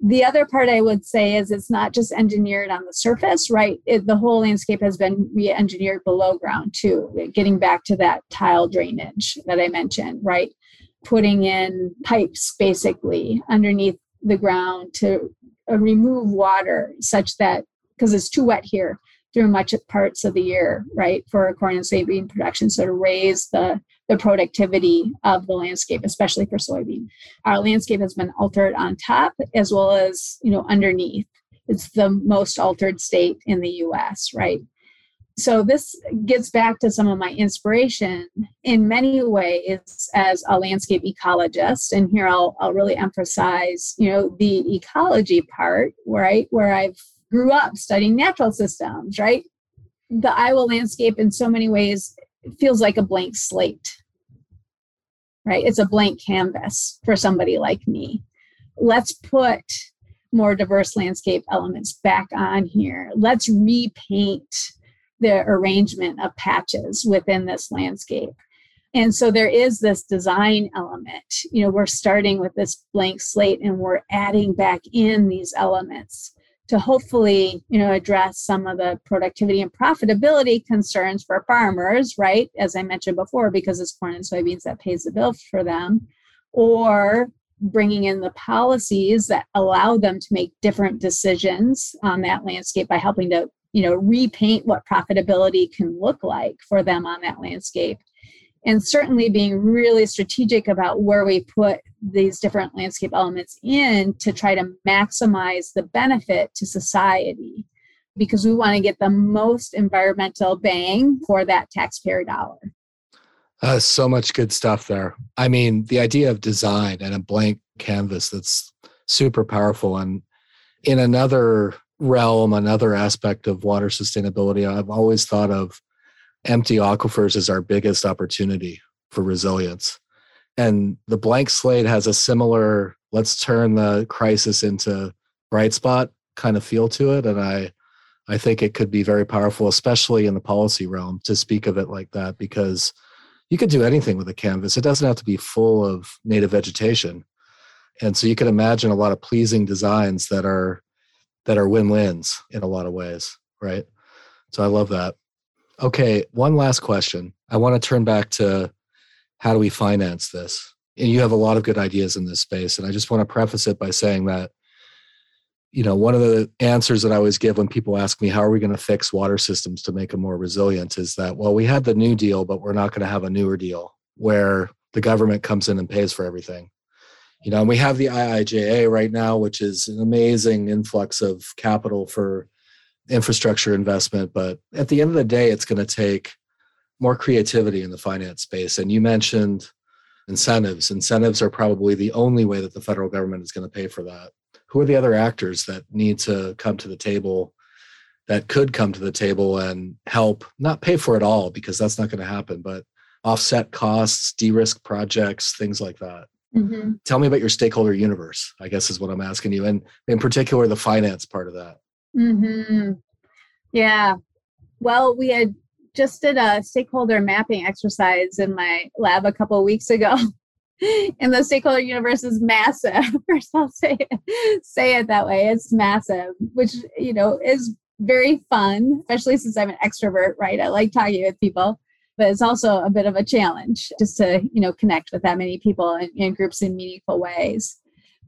[0.00, 3.80] the other part i would say is it's not just engineered on the surface right
[3.86, 8.68] it, the whole landscape has been re-engineered below ground too getting back to that tile
[8.68, 10.52] drainage that i mentioned right
[11.04, 15.34] putting in pipes basically underneath the ground to
[15.70, 17.64] uh, remove water such that
[17.96, 18.98] because it's too wet here
[19.34, 22.70] through much parts of the year, right, for corn and soybean production.
[22.70, 27.06] So to raise the the productivity of the landscape, especially for soybean.
[27.44, 31.26] Our landscape has been altered on top as well as you know underneath.
[31.68, 34.30] It's the most altered state in the U.S.
[34.34, 34.60] Right.
[35.36, 35.94] So this
[36.24, 38.28] gets back to some of my inspiration
[38.64, 44.34] in many ways as a landscape ecologist, and here I'll I'll really emphasize you know
[44.38, 46.96] the ecology part, right, where I've
[47.30, 49.44] grew up studying natural systems, right?
[50.10, 52.16] The Iowa landscape, in so many ways,
[52.58, 53.88] feels like a blank slate,
[55.44, 55.64] right?
[55.64, 58.22] It's a blank canvas for somebody like me.
[58.76, 59.64] Let's put
[60.32, 63.10] more diverse landscape elements back on here.
[63.14, 64.72] Let's repaint
[65.20, 68.30] the arrangement of patches within this landscape.
[68.94, 71.42] And so there is this design element.
[71.50, 76.34] You know, we're starting with this blank slate and we're adding back in these elements
[76.68, 82.50] to hopefully you know address some of the productivity and profitability concerns for farmers right?
[82.58, 86.06] As i mentioned before because it's corn and soybeans that pays the bill for them.
[86.52, 87.28] Or
[87.60, 92.96] bringing in the policies that allow them to make different decisions on that landscape by
[92.96, 97.98] helping to you know repaint what profitability can look like for them on that landscape
[98.68, 104.30] and certainly being really strategic about where we put these different landscape elements in to
[104.30, 107.64] try to maximize the benefit to society
[108.18, 112.58] because we want to get the most environmental bang for that taxpayer dollar.
[113.62, 115.16] Uh, so much good stuff there.
[115.38, 118.70] I mean, the idea of design and a blank canvas that's
[119.06, 119.96] super powerful.
[119.96, 120.20] And
[120.84, 125.80] in another realm, another aspect of water sustainability, I've always thought of
[126.44, 128.80] empty aquifers is our biggest opportunity
[129.10, 129.98] for resilience.
[130.56, 135.14] And the blank slate has a similar let's turn the crisis into
[135.50, 137.26] bright spot kind of feel to it.
[137.26, 137.72] And I
[138.28, 141.78] I think it could be very powerful, especially in the policy realm, to speak of
[141.78, 142.92] it like that, because
[143.48, 144.76] you could do anything with a canvas.
[144.76, 147.24] It doesn't have to be full of native vegetation.
[148.02, 150.82] And so you can imagine a lot of pleasing designs that are
[151.46, 153.86] that are win-wins in a lot of ways, right?
[154.52, 155.14] So I love that.
[155.80, 157.32] Okay, one last question.
[157.50, 158.72] I want to turn back to
[159.38, 160.74] how do we finance this?
[160.96, 162.78] And you have a lot of good ideas in this space.
[162.78, 164.50] And I just want to preface it by saying that,
[165.70, 168.42] you know, one of the answers that I always give when people ask me, how
[168.42, 171.54] are we going to fix water systems to make them more resilient, is that, well,
[171.54, 174.70] we had the New Deal, but we're not going to have a newer deal where
[174.94, 176.70] the government comes in and pays for everything.
[177.44, 181.44] You know, and we have the IIJA right now, which is an amazing influx of
[181.56, 182.48] capital for
[183.08, 184.32] infrastructure investment.
[184.32, 186.34] But at the end of the day, it's going to take
[187.00, 188.78] more creativity in the finance space.
[188.78, 189.70] And you mentioned
[190.28, 190.90] incentives.
[190.90, 194.02] Incentives are probably the only way that the federal government is going to pay for
[194.04, 194.30] that.
[194.66, 197.54] Who are the other actors that need to come to the table,
[198.26, 201.98] that could come to the table and help, not pay for it all, because that's
[201.98, 202.84] not going to happen, but
[203.24, 206.26] offset costs, de risk projects, things like that?
[206.54, 206.92] Mm-hmm.
[207.04, 209.64] Tell me about your stakeholder universe, I guess is what I'm asking you.
[209.64, 211.78] And in particular, the finance part of that.
[212.18, 212.92] Mm-hmm.
[213.72, 214.16] Yeah.
[214.80, 215.54] Well, we had
[215.94, 220.16] just did a stakeholder mapping exercise in my lab a couple weeks ago.
[221.20, 223.04] and the stakeholder universe is massive.
[223.28, 225.48] First, I'll say it, say it that way.
[225.48, 230.34] It's massive, which you know is very fun, especially since I'm an extrovert.
[230.38, 231.80] Right, I like talking with people,
[232.16, 235.38] but it's also a bit of a challenge just to you know connect with that
[235.38, 237.78] many people in, in groups in meaningful ways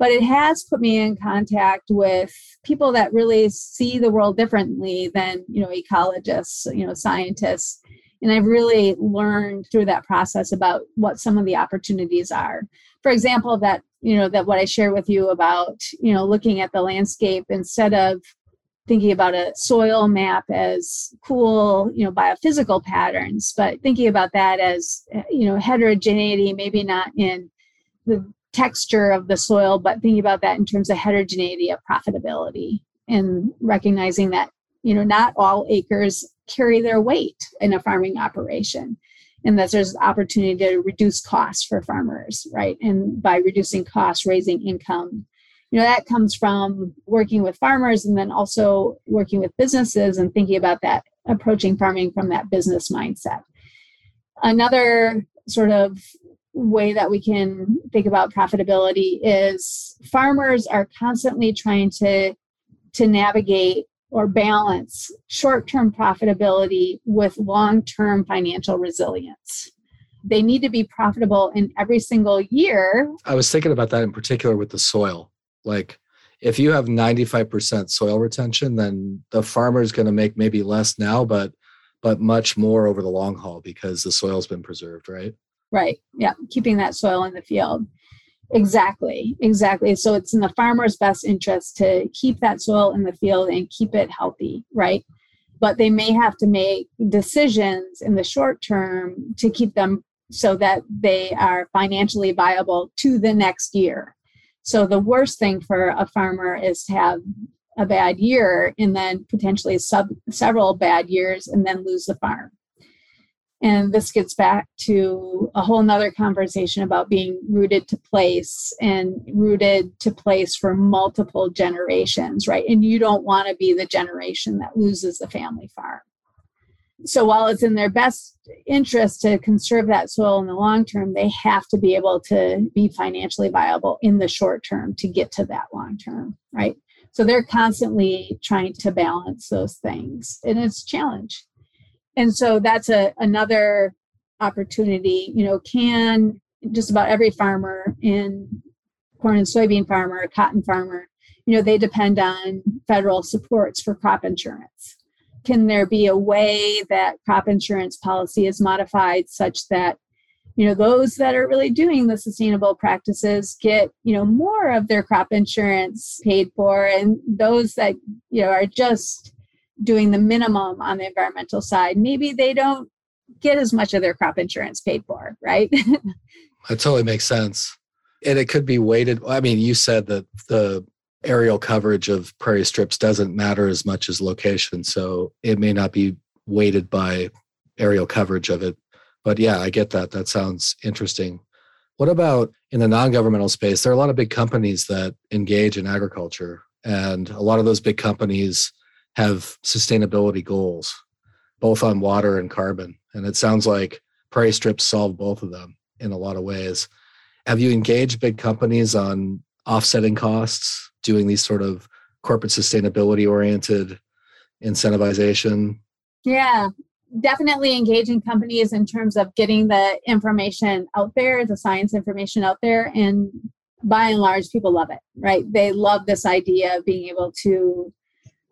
[0.00, 2.34] but it has put me in contact with
[2.64, 7.80] people that really see the world differently than you know ecologists you know scientists.
[8.22, 12.62] And i've really learned through that process about what some of the opportunities are.
[13.02, 16.60] For example that you know that what i shared with you about you know looking
[16.60, 18.22] at the landscape instead of
[18.88, 24.58] thinking about a soil map as cool you know biophysical patterns but thinking about that
[24.58, 27.50] as you know heterogeneity maybe not in
[28.06, 32.80] the texture of the soil, but thinking about that in terms of heterogeneity of profitability
[33.08, 34.50] and recognizing that,
[34.82, 38.96] you know, not all acres carry their weight in a farming operation
[39.44, 42.76] and that there's opportunity to reduce costs for farmers, right?
[42.82, 45.26] And by reducing costs, raising income.
[45.70, 50.32] You know, that comes from working with farmers and then also working with businesses and
[50.34, 53.42] thinking about that, approaching farming from that business mindset.
[54.42, 55.98] Another sort of
[56.52, 62.34] way that we can think about profitability is farmers are constantly trying to
[62.92, 69.70] to navigate or balance short-term profitability with long-term financial resilience.
[70.24, 73.14] They need to be profitable in every single year.
[73.24, 75.30] I was thinking about that in particular with the soil.
[75.64, 76.00] Like
[76.40, 80.98] if you have 95% soil retention then the farmer is going to make maybe less
[80.98, 81.52] now but
[82.02, 85.34] but much more over the long haul because the soil's been preserved right
[85.72, 85.98] Right.
[86.18, 86.32] Yeah.
[86.50, 87.86] Keeping that soil in the field.
[88.52, 89.36] Exactly.
[89.40, 89.94] Exactly.
[89.94, 93.70] So it's in the farmer's best interest to keep that soil in the field and
[93.70, 94.64] keep it healthy.
[94.74, 95.04] Right.
[95.60, 100.56] But they may have to make decisions in the short term to keep them so
[100.56, 104.16] that they are financially viable to the next year.
[104.62, 107.20] So the worst thing for a farmer is to have
[107.78, 112.50] a bad year and then potentially sub, several bad years and then lose the farm.
[113.62, 119.20] And this gets back to a whole nother conversation about being rooted to place and
[119.34, 122.64] rooted to place for multiple generations, right?
[122.66, 126.00] And you don't want to be the generation that loses the family farm.
[127.04, 128.36] So while it's in their best
[128.66, 132.70] interest to conserve that soil in the long term, they have to be able to
[132.74, 136.76] be financially viable in the short term to get to that long term, right?
[137.12, 140.38] So they're constantly trying to balance those things.
[140.44, 141.44] And it's a challenge
[142.16, 143.94] and so that's a another
[144.40, 146.40] opportunity you know can
[146.72, 148.62] just about every farmer in
[149.18, 151.06] corn and soybean farmer cotton farmer
[151.50, 154.96] you know they depend on federal supports for crop insurance.
[155.44, 159.98] Can there be a way that crop insurance policy is modified such that
[160.54, 164.86] you know those that are really doing the sustainable practices get you know more of
[164.86, 167.96] their crop insurance paid for and those that
[168.30, 169.32] you know are just
[169.82, 172.88] doing the minimum on the environmental side, maybe they don't
[173.40, 175.70] get as much of their crop insurance paid for, right?
[176.68, 177.76] that totally makes sense.
[178.24, 179.22] And it could be weighted.
[179.26, 180.84] I mean, you said that the
[181.24, 184.84] aerial coverage of prairie strips doesn't matter as much as location.
[184.84, 186.16] So it may not be
[186.46, 187.30] weighted by
[187.78, 188.76] aerial coverage of it.
[189.24, 190.10] But yeah, I get that.
[190.10, 191.40] That sounds interesting.
[191.96, 193.82] What about in the non governmental space?
[193.82, 197.66] There are a lot of big companies that engage in agriculture, and a lot of
[197.66, 198.72] those big companies
[199.16, 200.94] have sustainability goals,
[201.60, 202.98] both on water and carbon.
[203.14, 204.00] And it sounds like
[204.30, 206.88] prairie strips solve both of them in a lot of ways.
[207.46, 211.88] Have you engaged big companies on offsetting costs, doing these sort of
[212.22, 213.98] corporate sustainability oriented
[214.62, 215.80] incentivization?
[216.24, 216.68] Yeah,
[217.20, 222.58] definitely engaging companies in terms of getting the information out there, the science information out
[222.62, 222.92] there.
[222.94, 223.30] And
[223.82, 225.50] by and large, people love it, right?
[225.50, 227.92] They love this idea of being able to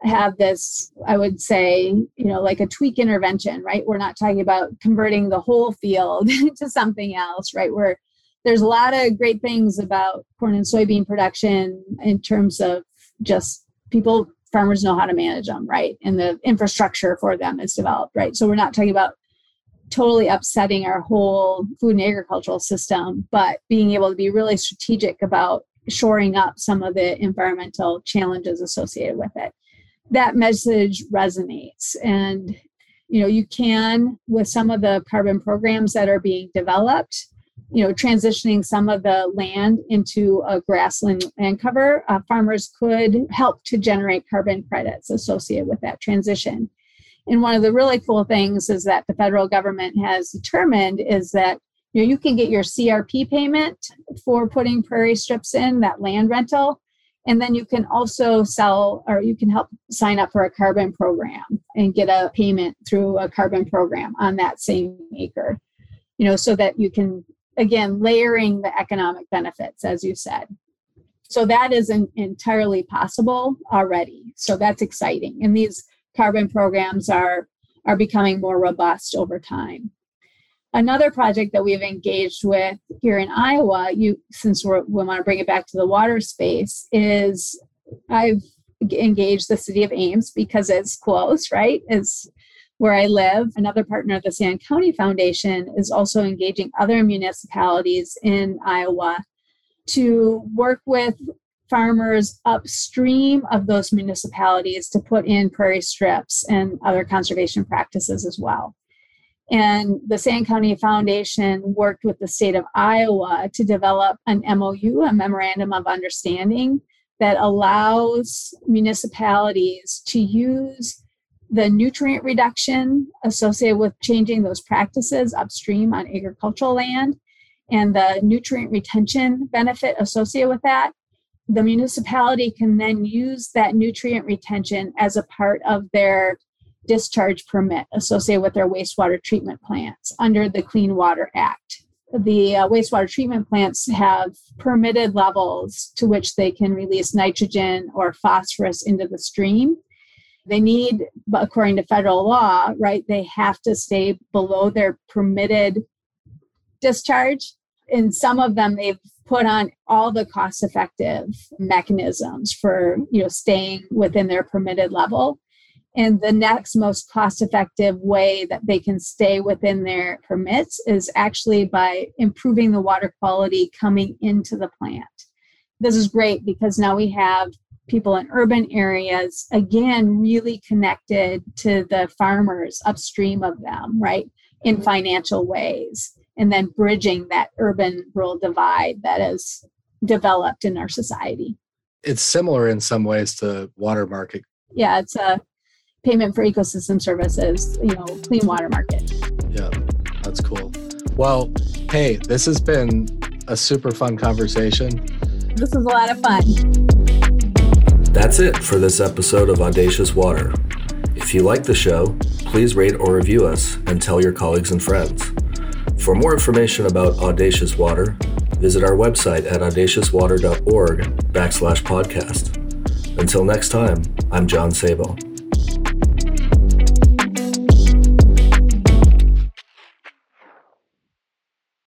[0.03, 3.85] have this, I would say, you know, like a tweak intervention, right?
[3.87, 7.75] We're not talking about converting the whole field to something else, right?
[7.75, 7.99] Where
[8.45, 12.85] there's a lot of great things about corn and soybean production in terms of
[13.23, 17.75] just people farmers know how to manage them right and the infrastructure for them is
[17.75, 19.15] developed right so we're not talking about
[19.91, 25.21] totally upsetting our whole food and agricultural system but being able to be really strategic
[25.21, 29.53] about shoring up some of the environmental challenges associated with it
[30.11, 31.97] that message resonates.
[32.03, 32.57] And
[33.09, 37.27] you know you can with some of the carbon programs that are being developed
[37.71, 43.27] you know transitioning some of the land into a grassland land cover uh, farmers could
[43.31, 46.71] help to generate carbon credits associated with that transition.
[47.27, 51.31] And one of the really cool things is that the federal government has determined is
[51.33, 51.59] that
[51.93, 53.79] you know you can get your crp payment
[54.25, 56.81] for putting prairie strips in that land rental
[57.29, 60.93] and then you can also sell or you can help sign up for a carbon
[60.93, 61.45] program
[61.77, 65.61] and get a payment through a carbon program on that same acre.
[66.17, 67.25] You know so that you can
[67.57, 70.49] again layering the economic benefits as you said.
[71.23, 74.33] So that is an, entirely possible already.
[74.35, 75.41] So that's exciting.
[75.43, 75.85] And these
[76.17, 77.47] carbon programs are
[77.85, 79.91] are becoming more robust over time
[80.75, 85.39] another project that we've engaged with here in iowa you since we want to bring
[85.39, 87.61] it back to the water space is
[88.11, 88.43] i've
[88.93, 92.29] engaged the city of ames because it's close right it's
[92.79, 98.17] where I live, another partner of the Sand County Foundation is also engaging other municipalities
[98.23, 99.19] in Iowa
[99.89, 101.17] to work with
[101.69, 108.39] farmers upstream of those municipalities to put in prairie strips and other conservation practices as
[108.39, 108.75] well.
[109.51, 115.03] And the Sand County Foundation worked with the state of Iowa to develop an MOU,
[115.03, 116.83] a memorandum of understanding,
[117.19, 121.03] that allows municipalities to use
[121.51, 127.17] the nutrient reduction associated with changing those practices upstream on agricultural land
[127.71, 130.93] and the nutrient retention benefit associated with that,
[131.49, 136.39] the municipality can then use that nutrient retention as a part of their
[136.89, 141.85] discharge permit associated with their wastewater treatment plants under the Clean Water Act.
[142.19, 148.15] The uh, wastewater treatment plants have permitted levels to which they can release nitrogen or
[148.15, 149.77] phosphorus into the stream.
[150.47, 155.83] They need according to federal law right they have to stay below their permitted
[156.81, 157.53] discharge.
[157.93, 161.27] And some of them they've put on all the cost effective
[161.59, 165.39] mechanisms for you know staying within their permitted level
[165.99, 171.11] and the next most cost effective way that they can stay within their permits is
[171.15, 175.05] actually by improving the water quality coming into the plant
[175.81, 177.53] this is great because now we have
[177.89, 184.31] people in urban areas, again, really connected to the farmers upstream of them, right,
[184.63, 184.85] in mm-hmm.
[184.85, 189.65] financial ways, and then bridging that urban rural divide that is
[190.05, 191.57] developed in our society.
[192.05, 194.43] It's similar in some ways to water market.
[194.73, 195.41] Yeah, it's a
[196.05, 199.13] payment for ecosystem services, you know, clean water market.
[199.51, 199.71] Yeah,
[200.23, 200.73] that's cool.
[201.17, 201.53] Well,
[201.91, 203.09] hey, this has been
[203.49, 205.05] a super fun conversation.
[205.57, 206.43] This was a lot of fun.
[208.13, 210.53] That's it for this episode of Audacious Water.
[211.17, 214.83] If you like the show, please rate or review us and tell your colleagues and
[214.83, 215.33] friends.
[215.99, 218.17] For more information about Audacious Water,
[218.59, 221.01] visit our website at audaciouswater.org
[221.33, 222.57] backslash podcast.
[223.19, 225.17] Until next time, I'm John Sabo.